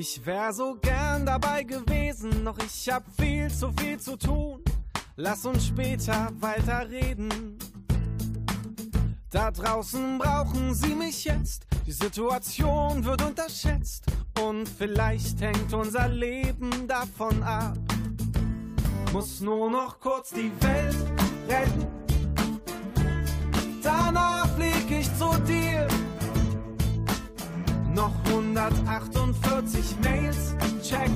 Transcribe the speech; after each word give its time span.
Ich 0.00 0.24
wär 0.24 0.50
so 0.54 0.78
gern 0.80 1.26
dabei 1.26 1.62
gewesen, 1.62 2.42
doch 2.42 2.56
ich 2.64 2.88
hab 2.88 3.04
viel 3.20 3.50
zu 3.50 3.70
viel 3.72 4.00
zu 4.00 4.16
tun. 4.16 4.64
Lass 5.16 5.44
uns 5.44 5.66
später 5.66 6.30
weiterreden. 6.40 7.58
Da 9.28 9.50
draußen 9.50 10.16
brauchen 10.16 10.72
sie 10.72 10.94
mich 10.94 11.24
jetzt. 11.24 11.66
Die 11.86 11.92
Situation 11.92 13.04
wird 13.04 13.20
unterschätzt. 13.20 14.06
Und 14.42 14.66
vielleicht 14.66 15.38
hängt 15.42 15.70
unser 15.74 16.08
Leben 16.08 16.88
davon 16.88 17.42
ab. 17.42 17.76
Muss 19.12 19.42
nur 19.42 19.70
noch 19.70 20.00
kurz 20.00 20.30
die 20.30 20.50
Welt 20.62 20.96
retten. 21.46 21.86
Danach 23.82 24.48
flieg 24.56 24.90
ich 24.90 25.14
zu 25.18 25.30
dir. 25.46 25.86
Noch 27.92 28.14
148 28.24 29.20
Mails 30.02 30.54
check. 30.82 31.10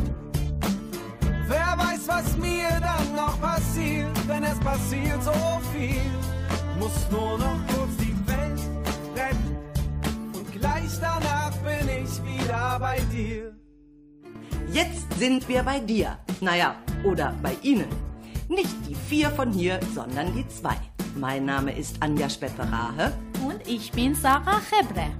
Wer 1.46 1.74
weiß, 1.76 2.08
was 2.08 2.36
mir 2.38 2.68
dann 2.80 3.14
noch 3.14 3.38
passiert, 3.40 4.16
denn 4.28 4.44
es 4.44 4.58
passiert 4.60 5.22
so 5.22 5.32
viel. 5.72 6.00
Muss 6.78 7.10
nur 7.10 7.38
noch 7.38 7.58
kurz 7.68 7.96
die 7.98 8.16
Welt 8.26 8.60
retten 9.14 9.56
und 10.34 10.52
gleich 10.52 10.98
danach 11.00 11.52
bin 11.58 11.88
ich 11.88 12.22
wieder 12.24 12.78
bei 12.80 13.00
dir. 13.12 13.52
Jetzt 14.72 15.12
sind 15.18 15.46
wir 15.48 15.62
bei 15.62 15.80
dir. 15.80 16.18
Naja, 16.40 16.74
oder 17.04 17.34
bei 17.42 17.56
Ihnen. 17.62 17.88
Nicht 18.48 18.74
die 18.88 18.94
vier 18.94 19.30
von 19.30 19.52
hier, 19.52 19.78
sondern 19.94 20.34
die 20.34 20.46
zwei. 20.48 20.76
Mein 21.16 21.44
Name 21.44 21.76
ist 21.76 21.96
Anja 22.00 22.28
Spepperahe. 22.28 23.12
Und 23.46 23.66
ich 23.68 23.92
bin 23.92 24.14
Sarah 24.14 24.60
Hebre. 24.70 25.10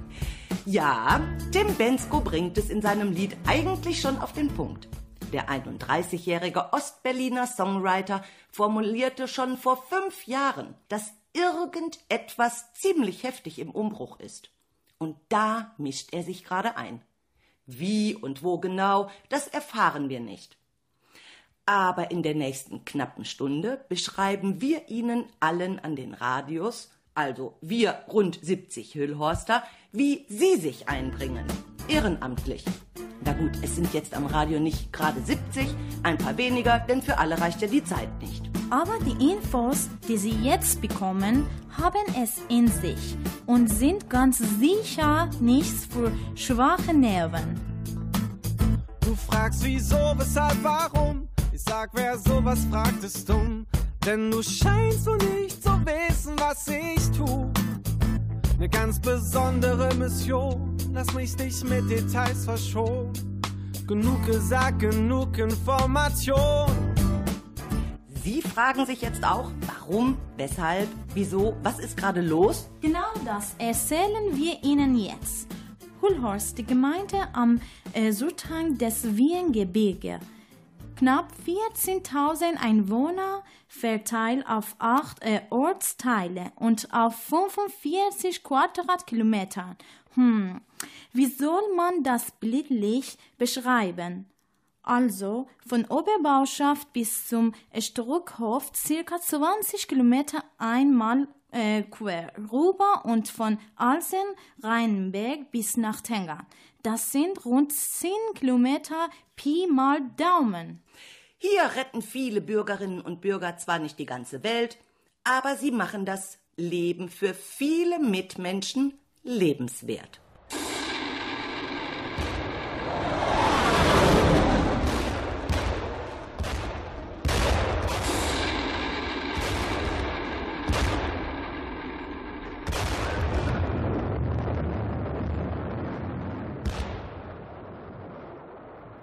Ja, 0.67 1.21
Tim 1.51 1.75
Bensko 1.75 2.21
bringt 2.21 2.57
es 2.57 2.71
in 2.71 2.81
seinem 2.81 3.11
Lied 3.11 3.37
eigentlich 3.45 4.01
schon 4.01 4.17
auf 4.17 4.33
den 4.33 4.47
Punkt. 4.47 4.87
Der 5.31 5.47
31-jährige 5.47 6.73
Ostberliner 6.73 7.45
Songwriter 7.45 8.23
formulierte 8.49 9.27
schon 9.27 9.57
vor 9.57 9.83
fünf 9.83 10.25
Jahren, 10.25 10.73
dass 10.87 11.13
irgendetwas 11.33 12.73
ziemlich 12.73 13.21
heftig 13.21 13.59
im 13.59 13.69
Umbruch 13.69 14.19
ist. 14.19 14.49
Und 14.97 15.17
da 15.29 15.75
mischt 15.77 16.13
er 16.13 16.23
sich 16.23 16.43
gerade 16.43 16.77
ein. 16.77 16.99
Wie 17.67 18.15
und 18.15 18.41
wo 18.41 18.57
genau, 18.57 19.11
das 19.29 19.47
erfahren 19.47 20.09
wir 20.09 20.19
nicht. 20.19 20.57
Aber 21.67 22.09
in 22.09 22.23
der 22.23 22.33
nächsten 22.33 22.85
knappen 22.85 23.25
Stunde 23.25 23.85
beschreiben 23.87 24.61
wir 24.61 24.89
Ihnen 24.89 25.25
allen 25.39 25.77
an 25.77 25.95
den 25.95 26.15
Radios, 26.15 26.89
also 27.15 27.53
wir 27.61 27.95
rund 28.11 28.37
70 28.41 28.93
Hüllhorster, 28.93 29.63
wie 29.91 30.25
Sie 30.27 30.57
sich 30.57 30.89
einbringen. 30.89 31.45
Ehrenamtlich. 31.87 32.65
Na 33.23 33.33
gut, 33.33 33.51
es 33.63 33.75
sind 33.75 33.93
jetzt 33.93 34.13
am 34.13 34.25
Radio 34.25 34.59
nicht 34.59 34.91
gerade 34.91 35.21
70, 35.21 35.67
ein 36.03 36.17
paar 36.17 36.37
weniger, 36.37 36.79
denn 36.79 37.01
für 37.01 37.17
alle 37.17 37.39
reicht 37.39 37.61
ja 37.61 37.67
die 37.67 37.83
Zeit 37.83 38.09
nicht. 38.21 38.43
Aber 38.69 38.97
die 38.99 39.31
Infos, 39.31 39.89
die 40.07 40.17
Sie 40.17 40.31
jetzt 40.31 40.81
bekommen, 40.81 41.47
haben 41.77 42.03
es 42.21 42.41
in 42.49 42.67
sich 42.67 43.15
und 43.45 43.69
sind 43.69 44.09
ganz 44.09 44.39
sicher 44.59 45.29
nichts 45.39 45.85
für 45.85 46.11
schwache 46.35 46.93
Nerven. 46.93 47.59
Du 49.01 49.15
fragst 49.15 49.63
wieso, 49.63 50.13
weshalb, 50.17 50.61
warum? 50.63 51.27
Ich 51.53 51.61
sag, 51.61 51.91
wer 51.93 52.17
sowas 52.17 52.65
fragt, 52.69 53.03
ist 53.03 53.29
dumm. 53.29 53.65
Denn 54.05 54.29
du 54.29 54.43
scheinst 54.43 55.05
so 55.05 55.15
nicht 55.15 55.63
zu 55.63 55.64
wissen, 55.85 56.35
was 56.39 56.67
ich 56.67 57.11
tu. 57.17 57.51
Eine 58.57 58.69
ganz 58.69 58.99
besondere 58.99 59.93
Mission, 59.95 60.77
lass 60.93 61.13
mich 61.13 61.35
dich 61.35 61.63
mit 61.63 61.89
Details 61.89 62.45
verschonen. 62.45 63.13
Genug 63.87 64.25
gesagt, 64.25 64.79
genug 64.79 65.37
Information. 65.37 66.71
Sie 68.23 68.41
fragen 68.41 68.85
sich 68.87 69.01
jetzt 69.01 69.23
auch, 69.23 69.51
warum, 69.67 70.17
weshalb, 70.37 70.87
wieso, 71.13 71.55
was 71.61 71.77
ist 71.79 71.95
gerade 71.95 72.21
los? 72.21 72.67
Genau 72.81 73.11
das 73.23 73.55
erzählen 73.59 74.35
wir 74.35 74.63
Ihnen 74.63 74.97
jetzt. 74.97 75.47
Hulhorst, 76.01 76.57
die 76.57 76.65
Gemeinde 76.65 77.27
am 77.33 77.61
äh, 77.93 78.11
Südhang 78.11 78.77
des 78.77 79.15
Wiengebirge. 79.15 80.19
Knapp 80.95 81.33
14.000 81.45 82.55
Einwohner 82.57 83.43
verteilt 83.67 84.47
auf 84.47 84.75
acht 84.79 85.21
äh, 85.21 85.41
Ortsteile 85.49 86.53
und 86.55 86.93
auf 86.93 87.15
45 87.15 88.43
Quadratkilometern. 88.43 89.75
Hm, 90.13 90.61
wie 91.11 91.25
soll 91.25 91.61
man 91.75 92.03
das 92.03 92.31
bildlich 92.39 93.17
beschreiben? 93.37 94.25
Also 94.83 95.47
von 95.67 95.83
Oberbauschaft 95.85 96.93
bis 96.93 97.27
zum 97.27 97.53
Struckhof 97.77 98.71
circa 98.73 99.19
20 99.19 99.89
Kilometer 99.89 100.43
einmal 100.57 101.27
äh, 101.51 101.83
quer 101.83 102.31
rüber 102.37 103.03
und 103.03 103.27
von 103.27 103.57
Alsen-Rheinberg 103.75 105.51
bis 105.51 105.75
nach 105.75 106.01
Tengern. 106.01 106.45
Das 106.85 107.11
sind 107.11 107.45
rund 107.45 107.73
10 107.73 108.11
Kilometer 108.35 109.09
Pi 109.35 109.65
mal 109.65 110.01
Daumen. 110.17 110.83
Hier 111.39 111.63
retten 111.75 112.03
viele 112.03 112.41
Bürgerinnen 112.41 113.01
und 113.01 113.21
Bürger 113.21 113.57
zwar 113.57 113.79
nicht 113.79 113.97
die 113.97 114.05
ganze 114.05 114.43
Welt, 114.43 114.77
aber 115.23 115.55
sie 115.55 115.71
machen 115.71 116.05
das 116.05 116.37
Leben 116.57 117.09
für 117.09 117.33
viele 117.33 117.97
Mitmenschen 117.97 118.99
lebenswert. 119.23 120.21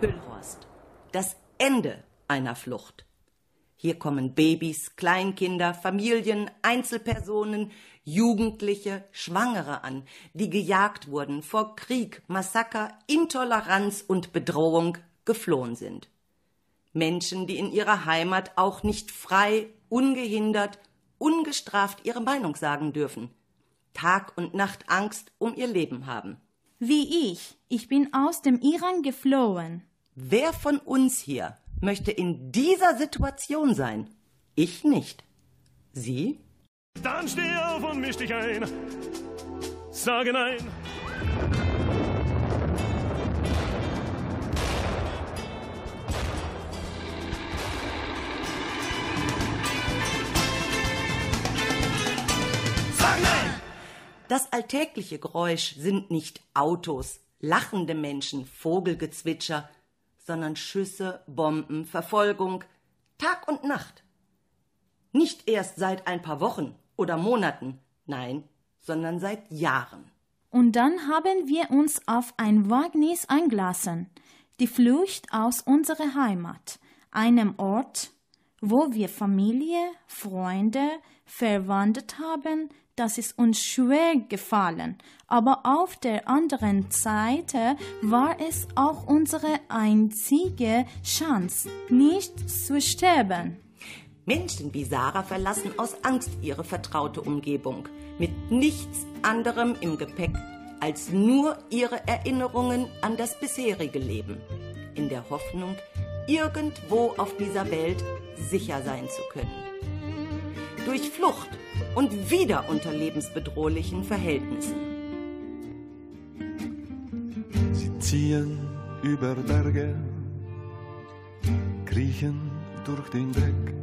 Hüllhorst. 0.02 0.66
Das 1.12 1.36
Ende 1.58 2.02
einer 2.26 2.56
Flucht. 2.56 3.04
Hier 3.76 3.98
kommen 3.98 4.34
Babys, 4.34 4.96
Kleinkinder, 4.96 5.74
Familien, 5.74 6.50
Einzelpersonen, 6.62 7.70
Jugendliche, 8.02 9.04
Schwangere 9.10 9.84
an, 9.84 10.04
die 10.32 10.48
gejagt 10.48 11.08
wurden, 11.08 11.42
vor 11.42 11.76
Krieg, 11.76 12.22
Massaker, 12.28 12.98
Intoleranz 13.06 14.02
und 14.06 14.32
Bedrohung 14.32 14.96
geflohen 15.26 15.76
sind. 15.76 16.08
Menschen, 16.94 17.46
die 17.46 17.58
in 17.58 17.70
ihrer 17.70 18.06
Heimat 18.06 18.52
auch 18.56 18.82
nicht 18.82 19.10
frei, 19.10 19.68
ungehindert, 19.90 20.78
ungestraft 21.18 22.06
ihre 22.06 22.22
Meinung 22.22 22.56
sagen 22.56 22.94
dürfen, 22.94 23.28
Tag 23.92 24.32
und 24.38 24.54
Nacht 24.54 24.88
Angst 24.88 25.30
um 25.36 25.54
ihr 25.56 25.66
Leben 25.66 26.06
haben. 26.06 26.40
Wie 26.78 27.30
ich. 27.30 27.58
Ich 27.68 27.88
bin 27.88 28.14
aus 28.14 28.40
dem 28.40 28.60
Iran 28.60 29.02
geflohen. 29.02 29.82
Wer 30.14 30.52
von 30.52 30.76
uns 30.78 31.20
hier 31.20 31.56
möchte 31.80 32.10
in 32.10 32.52
dieser 32.52 32.98
Situation 32.98 33.74
sein? 33.74 34.10
Ich 34.54 34.84
nicht. 34.84 35.24
Sie? 35.94 36.38
Dann 37.02 37.26
steh 37.26 37.56
auf 37.56 37.82
und 37.82 37.98
misch 37.98 38.18
dich 38.18 38.34
ein. 38.34 38.66
Sage 39.90 40.34
nein. 40.34 40.58
Das 54.28 54.52
alltägliche 54.52 55.18
Geräusch 55.18 55.74
sind 55.76 56.10
nicht 56.10 56.40
Autos, 56.52 57.20
lachende 57.40 57.94
Menschen, 57.94 58.46
Vogelgezwitscher, 58.46 59.68
sondern 60.24 60.56
Schüsse, 60.56 61.22
Bomben, 61.26 61.84
Verfolgung, 61.84 62.64
Tag 63.18 63.48
und 63.48 63.64
Nacht. 63.64 64.04
Nicht 65.12 65.48
erst 65.48 65.76
seit 65.76 66.06
ein 66.06 66.22
paar 66.22 66.40
Wochen 66.40 66.74
oder 66.96 67.16
Monaten, 67.16 67.78
nein, 68.06 68.44
sondern 68.80 69.20
seit 69.20 69.50
Jahren. 69.50 70.10
Und 70.50 70.72
dann 70.72 71.08
haben 71.08 71.48
wir 71.48 71.70
uns 71.70 72.06
auf 72.06 72.34
ein 72.36 72.70
Wagnis 72.70 73.28
eingelassen, 73.28 74.10
die 74.60 74.66
Flucht 74.66 75.26
aus 75.32 75.62
unserer 75.62 76.14
Heimat, 76.14 76.78
einem 77.10 77.54
Ort, 77.58 78.10
wo 78.60 78.92
wir 78.92 79.08
Familie, 79.08 79.80
Freunde, 80.06 80.88
verwandelt 81.24 82.18
haben, 82.18 82.68
das 83.02 83.18
ist 83.18 83.36
uns 83.36 83.60
schwer 83.60 84.14
gefallen, 84.28 84.96
aber 85.26 85.62
auf 85.64 85.96
der 85.96 86.28
anderen 86.28 86.88
Seite 86.92 87.76
war 88.00 88.36
es 88.38 88.68
auch 88.76 89.08
unsere 89.08 89.58
einzige 89.68 90.86
Chance, 91.02 91.68
nicht 91.88 92.48
zu 92.48 92.80
sterben. 92.80 93.56
Menschen 94.24 94.72
wie 94.72 94.84
Sarah 94.84 95.24
verlassen 95.24 95.72
aus 95.78 95.96
Angst 96.04 96.30
ihre 96.42 96.62
vertraute 96.62 97.22
Umgebung, 97.22 97.88
mit 98.20 98.52
nichts 98.52 99.04
anderem 99.22 99.74
im 99.80 99.98
Gepäck 99.98 100.30
als 100.78 101.10
nur 101.10 101.58
ihre 101.70 102.06
Erinnerungen 102.06 102.86
an 103.00 103.16
das 103.16 103.38
bisherige 103.40 103.98
Leben, 103.98 104.40
in 104.94 105.08
der 105.08 105.28
Hoffnung, 105.28 105.74
irgendwo 106.28 107.14
auf 107.16 107.36
dieser 107.36 107.68
Welt 107.68 108.04
sicher 108.48 108.80
sein 108.84 109.08
zu 109.08 109.22
können. 109.32 109.50
Durch 110.86 111.10
Flucht 111.10 111.48
und 111.94 112.30
wieder 112.30 112.68
unter 112.68 112.92
lebensbedrohlichen 112.92 114.04
Verhältnissen. 114.04 114.76
Sie 117.72 117.98
ziehen 117.98 118.58
über 119.02 119.34
Berge, 119.34 119.94
kriechen 121.84 122.50
durch 122.84 123.08
den 123.10 123.32
Dreck, 123.32 123.74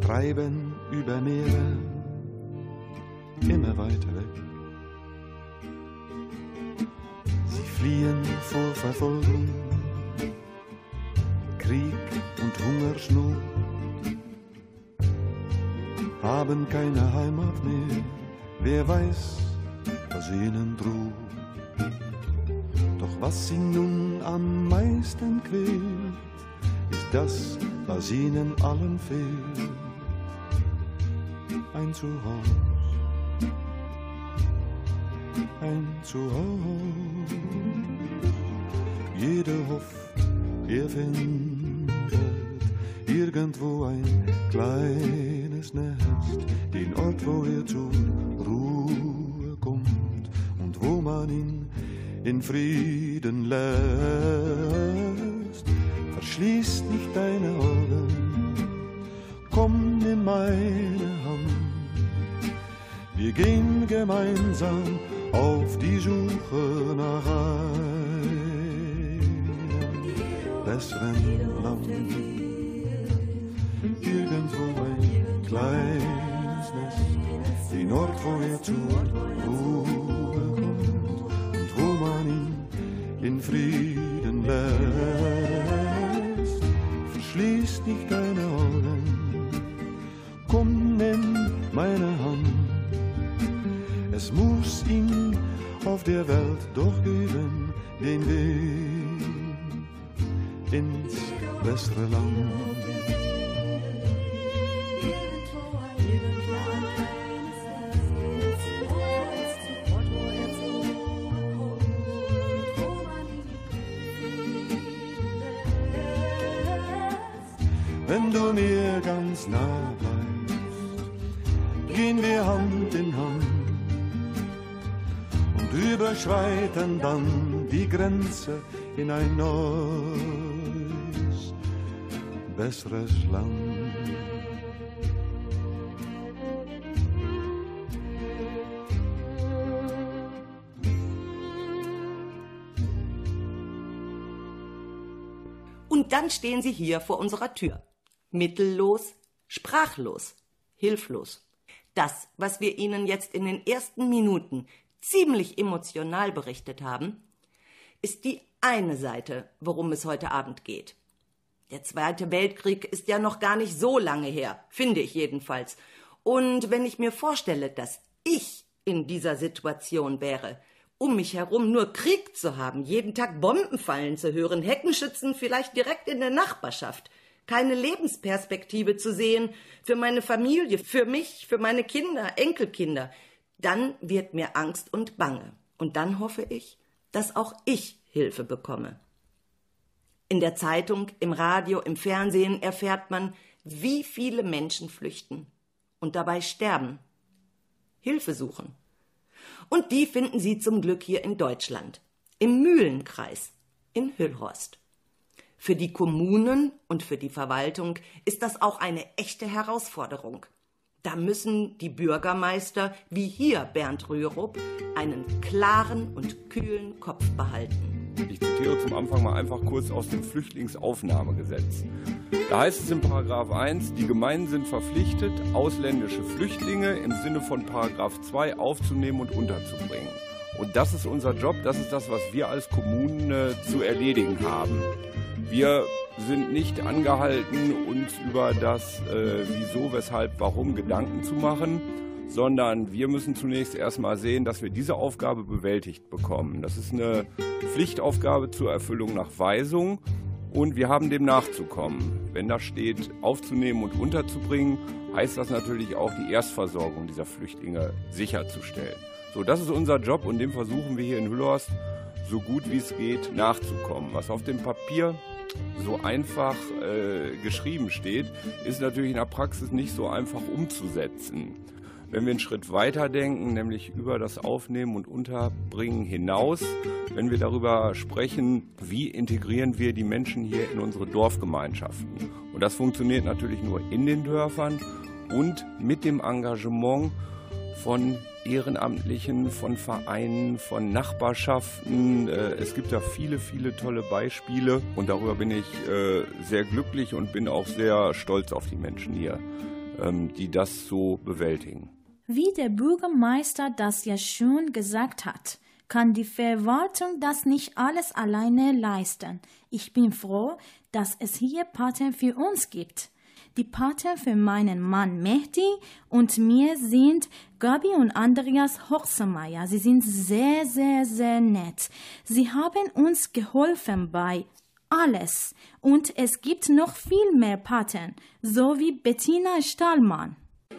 treiben 0.00 0.74
über 0.92 1.20
Meere, 1.20 1.76
immer 3.42 3.76
weiter 3.76 4.14
weg. 4.14 4.42
Sie 7.48 7.62
fliehen 7.78 8.22
vor 8.42 8.74
Verfolgung, 8.74 9.48
Krieg 11.58 11.94
und 12.42 12.64
Hungersnot, 12.64 13.55
haben 16.26 16.66
keine 16.68 17.12
Heimat 17.14 17.64
mehr, 17.64 18.02
wer 18.58 18.88
weiß, 18.88 19.38
was 20.10 20.28
ihnen 20.30 20.76
droht. 20.76 21.92
Doch 22.98 23.20
was 23.20 23.48
sie 23.48 23.58
nun 23.58 24.20
am 24.24 24.68
meisten 24.68 25.40
quält, 25.44 26.16
ist 26.90 27.06
das, 27.12 27.58
was 27.86 28.10
ihnen 28.10 28.52
allen 28.62 28.98
fehlt. 28.98 29.70
Ein 31.74 31.94
Zuhause, 31.94 32.56
ein 35.60 35.86
Zuhause. 36.02 37.40
Jeder 39.16 39.58
hofft, 39.68 39.94
er 40.66 40.88
findet 40.88 41.94
irgendwo 43.06 43.84
ein 43.84 44.04
kleines 44.50 45.35
Nest, 45.74 46.46
den 46.72 46.94
Ort, 46.94 47.24
wo 47.26 47.44
er 47.44 47.64
zur 47.66 47.90
Ruhe 48.46 49.56
kommt 49.60 50.30
und 50.58 50.80
wo 50.80 51.00
man 51.00 51.28
ihn 51.28 51.66
in 52.24 52.42
Frieden 52.42 53.48
lässt. 53.48 53.66
Verschließ 56.14 56.84
nicht 56.90 57.14
deine 57.14 57.50
Augen, 57.50 58.08
komm 59.50 60.00
in 60.04 60.24
meine 60.24 61.10
Hand. 61.24 61.46
Wir 63.16 63.32
gehen 63.32 63.86
gemeinsam 63.86 64.82
auf 65.32 65.78
die 65.78 65.98
Suche 65.98 66.94
nach 66.96 67.26
einem 67.26 67.86
besseren 70.64 71.62
Land. 71.62 71.88
Irgendwo 74.00 74.64
ein 74.84 74.95
kleines 75.46 76.72
Nest, 76.74 77.72
den 77.72 77.92
Ort, 77.92 78.18
wo 78.24 78.40
er 78.42 78.60
zur 78.62 78.74
Ruhe 79.46 79.84
kommt 80.54 80.88
und 81.56 81.70
wo 81.76 81.88
man 82.04 82.26
ihn 82.28 82.54
in 83.22 83.40
Frieden 83.40 84.44
lässt. 84.44 84.76
Verschließ 87.12 87.82
nicht 87.86 88.10
deine 88.10 88.44
Augen, 88.44 89.02
komm, 90.48 90.96
nimm 90.96 91.50
meine 91.72 92.10
Hand. 92.24 92.46
Es 94.12 94.32
muss 94.32 94.84
ihn 94.88 95.36
auf 95.84 96.02
der 96.02 96.26
Welt 96.26 96.68
doch 96.74 97.02
geben, 97.04 97.72
den 98.00 98.26
Weg 98.26 99.22
ins 100.72 101.14
bessere 101.62 102.06
Land. 102.10 103.25
Wenn 118.08 118.30
du 118.30 118.52
mir 118.52 119.00
ganz 119.00 119.48
nah 119.48 119.92
bleibst, 119.98 120.54
gehen 121.88 122.22
wir 122.22 122.46
Hand 122.46 122.94
in 122.94 123.16
Hand 123.16 123.44
und 125.58 125.72
überschreiten 125.72 127.00
dann 127.00 127.66
die 127.68 127.88
Grenze 127.88 128.62
in 128.96 129.10
ein 129.10 129.36
neues, 129.36 130.22
besseres 132.56 133.10
Land. 133.32 133.50
Und 145.88 146.12
dann 146.12 146.30
stehen 146.30 146.62
sie 146.62 146.70
hier 146.70 147.00
vor 147.00 147.18
unserer 147.18 147.52
Tür. 147.52 147.82
Mittellos, 148.36 149.14
sprachlos, 149.46 150.34
hilflos. 150.74 151.46
Das, 151.94 152.28
was 152.36 152.60
wir 152.60 152.78
Ihnen 152.78 153.06
jetzt 153.06 153.34
in 153.34 153.44
den 153.44 153.66
ersten 153.66 154.08
Minuten 154.08 154.66
ziemlich 155.00 155.58
emotional 155.58 156.32
berichtet 156.32 156.82
haben, 156.82 157.22
ist 158.02 158.24
die 158.24 158.40
eine 158.60 158.96
Seite, 158.96 159.48
worum 159.60 159.92
es 159.92 160.04
heute 160.04 160.30
Abend 160.30 160.64
geht. 160.64 160.96
Der 161.70 161.82
Zweite 161.82 162.30
Weltkrieg 162.30 162.84
ist 162.84 163.08
ja 163.08 163.18
noch 163.18 163.40
gar 163.40 163.56
nicht 163.56 163.78
so 163.78 163.98
lange 163.98 164.28
her, 164.28 164.62
finde 164.68 165.00
ich 165.00 165.14
jedenfalls. 165.14 165.76
Und 166.22 166.70
wenn 166.70 166.84
ich 166.84 166.98
mir 166.98 167.12
vorstelle, 167.12 167.70
dass 167.70 168.00
ich 168.24 168.64
in 168.84 169.06
dieser 169.06 169.36
Situation 169.36 170.20
wäre, 170.20 170.60
um 170.98 171.16
mich 171.16 171.34
herum 171.34 171.72
nur 171.72 171.92
Krieg 171.92 172.36
zu 172.36 172.56
haben, 172.56 172.84
jeden 172.84 173.14
Tag 173.14 173.40
Bomben 173.40 173.78
fallen 173.78 174.16
zu 174.16 174.32
hören, 174.32 174.62
Heckenschützen 174.62 175.34
vielleicht 175.34 175.76
direkt 175.76 176.08
in 176.08 176.20
der 176.20 176.30
Nachbarschaft, 176.30 177.10
keine 177.46 177.74
Lebensperspektive 177.74 178.96
zu 178.96 179.12
sehen 179.12 179.50
für 179.82 179.96
meine 179.96 180.22
Familie, 180.22 180.78
für 180.78 181.04
mich, 181.04 181.46
für 181.46 181.58
meine 181.58 181.84
Kinder, 181.84 182.32
Enkelkinder, 182.36 183.10
dann 183.58 183.94
wird 184.00 184.34
mir 184.34 184.56
Angst 184.56 184.92
und 184.92 185.16
Bange. 185.16 185.52
Und 185.78 185.96
dann 185.96 186.18
hoffe 186.18 186.46
ich, 186.48 186.78
dass 187.12 187.36
auch 187.36 187.52
ich 187.64 188.00
Hilfe 188.10 188.44
bekomme. 188.44 188.98
In 190.28 190.40
der 190.40 190.56
Zeitung, 190.56 191.08
im 191.20 191.32
Radio, 191.32 191.80
im 191.80 191.96
Fernsehen 191.96 192.62
erfährt 192.62 193.10
man, 193.10 193.34
wie 193.62 194.02
viele 194.02 194.42
Menschen 194.42 194.88
flüchten 194.88 195.46
und 196.00 196.16
dabei 196.16 196.40
sterben. 196.40 196.98
Hilfe 198.00 198.34
suchen. 198.34 198.74
Und 199.68 199.92
die 199.92 200.06
finden 200.06 200.40
Sie 200.40 200.58
zum 200.58 200.80
Glück 200.80 201.02
hier 201.02 201.24
in 201.24 201.38
Deutschland, 201.38 202.00
im 202.38 202.62
Mühlenkreis, 202.62 203.52
in 203.92 204.12
Hüllhorst. 204.16 204.78
Für 205.56 205.76
die 205.76 205.92
Kommunen 205.92 206.72
und 206.86 207.02
für 207.02 207.16
die 207.16 207.28
Verwaltung 207.28 207.98
ist 208.24 208.42
das 208.42 208.60
auch 208.60 208.80
eine 208.80 209.04
echte 209.16 209.46
Herausforderung. 209.46 210.46
Da 211.02 211.14
müssen 211.14 211.78
die 211.78 211.88
Bürgermeister, 211.88 212.94
wie 213.10 213.28
hier 213.28 213.60
Bernd 213.60 214.08
Rürup, 214.08 214.58
einen 214.96 215.24
klaren 215.40 216.14
und 216.14 216.50
kühlen 216.50 216.98
Kopf 216.98 217.24
behalten. 217.36 218.14
Ich 218.28 218.40
zitiere 218.40 218.78
zum 218.80 218.94
Anfang 218.94 219.22
mal 219.22 219.34
einfach 219.34 219.64
kurz 219.64 219.90
aus 219.90 220.08
dem 220.08 220.24
Flüchtlingsaufnahmegesetz. 220.24 221.84
Da 222.48 222.60
heißt 222.60 222.80
es 222.80 222.90
in 222.90 223.00
Paragraph 223.00 223.50
1, 223.50 223.94
die 223.94 224.06
Gemeinden 224.06 224.48
sind 224.48 224.66
verpflichtet, 224.66 225.32
ausländische 225.52 226.22
Flüchtlinge 226.22 226.96
im 226.96 227.12
Sinne 227.22 227.40
von 227.40 227.64
Paragraph 227.66 228.20
2 228.22 228.58
aufzunehmen 228.58 229.20
und 229.20 229.32
unterzubringen. 229.32 230.08
Und 230.58 230.74
das 230.74 230.94
ist 230.94 231.06
unser 231.06 231.34
Job, 231.34 231.56
das 231.62 231.78
ist 231.78 231.92
das, 231.92 232.10
was 232.10 232.20
wir 232.32 232.48
als 232.48 232.68
Kommunen 232.70 233.30
äh, 233.30 233.54
zu 233.68 233.82
erledigen 233.82 234.38
haben. 234.40 234.80
Wir 235.56 235.86
sind 236.18 236.52
nicht 236.52 236.80
angehalten, 236.80 237.86
uns 237.88 238.12
über 238.28 238.52
das 238.52 239.00
äh, 239.10 239.46
Wieso, 239.48 239.90
Weshalb, 239.90 240.38
Warum 240.38 240.74
Gedanken 240.74 241.22
zu 241.22 241.32
machen, 241.32 241.80
sondern 242.28 242.92
wir 242.92 243.08
müssen 243.08 243.34
zunächst 243.34 243.74
erstmal 243.74 244.18
sehen, 244.18 244.44
dass 244.44 244.60
wir 244.60 244.68
diese 244.68 244.96
Aufgabe 244.96 245.44
bewältigt 245.44 246.10
bekommen. 246.10 246.60
Das 246.60 246.76
ist 246.76 246.92
eine 246.92 247.24
Pflichtaufgabe 247.72 248.50
zur 248.50 248.70
Erfüllung 248.70 249.14
nach 249.14 249.30
Weisung 249.38 249.98
und 250.52 250.76
wir 250.76 250.90
haben 250.90 251.08
dem 251.08 251.24
nachzukommen. 251.24 252.20
Wenn 252.34 252.48
da 252.48 252.60
steht, 252.60 253.08
aufzunehmen 253.22 253.82
und 253.82 253.98
unterzubringen, 253.98 254.76
heißt 255.14 255.38
das 255.38 255.48
natürlich 255.48 255.96
auch, 255.96 256.12
die 256.20 256.34
Erstversorgung 256.34 257.06
dieser 257.06 257.24
Flüchtlinge 257.24 257.94
sicherzustellen. 258.10 258.98
So, 259.32 259.42
das 259.42 259.62
ist 259.62 259.70
unser 259.70 259.96
Job 260.00 260.26
und 260.26 260.38
dem 260.38 260.52
versuchen 260.52 260.98
wir 260.98 261.04
hier 261.06 261.16
in 261.16 261.30
Hüllhorst 261.30 261.70
so 262.28 262.40
gut 262.40 262.70
wie 262.70 262.76
es 262.76 262.94
geht 262.94 263.34
nachzukommen. 263.34 264.10
Was 264.12 264.28
auf 264.28 264.42
dem 264.42 264.58
Papier 264.58 265.14
so 265.84 266.00
einfach 266.02 266.56
äh, 266.82 267.36
geschrieben 267.42 267.90
steht, 267.90 268.26
ist 268.64 268.80
natürlich 268.80 269.10
in 269.10 269.16
der 269.16 269.26
Praxis 269.26 269.72
nicht 269.72 269.94
so 269.94 270.08
einfach 270.08 270.42
umzusetzen. 270.54 271.56
Wenn 272.10 272.24
wir 272.24 272.30
einen 272.30 272.40
Schritt 272.40 272.72
weiter 272.72 273.08
denken, 273.08 273.52
nämlich 273.54 273.92
über 273.94 274.18
das 274.18 274.38
Aufnehmen 274.38 274.94
und 274.94 275.08
Unterbringen 275.08 276.04
hinaus, 276.04 276.62
wenn 277.14 277.30
wir 277.30 277.38
darüber 277.38 277.94
sprechen, 277.94 278.68
wie 278.80 279.08
integrieren 279.08 279.78
wir 279.78 279.92
die 279.92 280.04
Menschen 280.04 280.44
hier 280.44 280.70
in 280.70 280.78
unsere 280.78 281.06
Dorfgemeinschaften. 281.06 282.30
Und 282.52 282.60
das 282.60 282.74
funktioniert 282.74 283.24
natürlich 283.24 283.60
nur 283.62 283.80
in 283.90 284.06
den 284.06 284.22
Dörfern 284.22 284.78
und 285.34 285.66
mit 285.80 286.04
dem 286.04 286.20
Engagement 286.20 287.10
von 287.82 288.16
Ehrenamtlichen, 288.46 289.50
von 289.50 289.76
Vereinen, 289.76 290.58
von 290.58 290.92
Nachbarschaften. 290.92 292.28
Äh, 292.28 292.54
es 292.54 292.74
gibt 292.74 292.92
da 292.92 293.00
viele, 293.00 293.38
viele 293.38 293.76
tolle 293.76 294.02
Beispiele 294.02 294.82
und 294.94 295.08
darüber 295.08 295.34
bin 295.34 295.50
ich 295.50 295.66
äh, 295.88 296.24
sehr 296.44 296.64
glücklich 296.64 297.14
und 297.14 297.32
bin 297.32 297.48
auch 297.48 297.66
sehr 297.66 298.14
stolz 298.14 298.52
auf 298.52 298.68
die 298.68 298.76
Menschen 298.76 299.14
hier, 299.14 299.38
ähm, 300.00 300.32
die 300.34 300.50
das 300.50 300.86
so 300.86 301.18
bewältigen. 301.18 301.90
Wie 302.26 302.52
der 302.56 302.68
Bürgermeister 302.68 303.70
das 303.76 304.04
ja 304.04 304.16
schon 304.16 304.72
gesagt 304.72 305.24
hat, 305.24 305.58
kann 305.88 306.14
die 306.14 306.24
Verwaltung 306.24 307.20
das 307.20 307.46
nicht 307.46 307.78
alles 307.78 308.12
alleine 308.12 308.72
leisten. 308.72 309.40
Ich 309.70 309.92
bin 309.92 310.12
froh, 310.12 310.58
dass 310.92 311.16
es 311.20 311.36
hier 311.36 311.64
Paten 311.64 312.12
für 312.12 312.34
uns 312.34 312.70
gibt. 312.70 313.10
Die 313.56 313.64
Paten 313.64 314.18
für 314.18 314.36
meinen 314.36 314.82
Mann 314.82 315.22
Mehdi 315.22 315.66
und 316.10 316.36
mir 316.36 316.76
sind 316.76 317.30
Gabi 317.58 317.88
und 317.88 318.10
Andreas 318.10 318.90
Hochsemeyer. 318.90 319.66
Sie 319.66 319.78
sind 319.78 320.02
sehr, 320.02 320.66
sehr, 320.66 321.06
sehr 321.06 321.40
nett. 321.40 321.88
Sie 322.22 322.50
haben 322.50 322.90
uns 322.92 323.32
geholfen 323.32 324.10
bei 324.10 324.44
alles. 324.90 325.54
Und 325.80 326.18
es 326.18 326.42
gibt 326.42 326.68
noch 326.68 326.94
viel 326.94 327.32
mehr 327.34 327.56
Paten, 327.56 328.14
so 328.42 328.78
wie 328.78 328.92
Bettina 328.92 329.62
Stahlmann. 329.62 330.36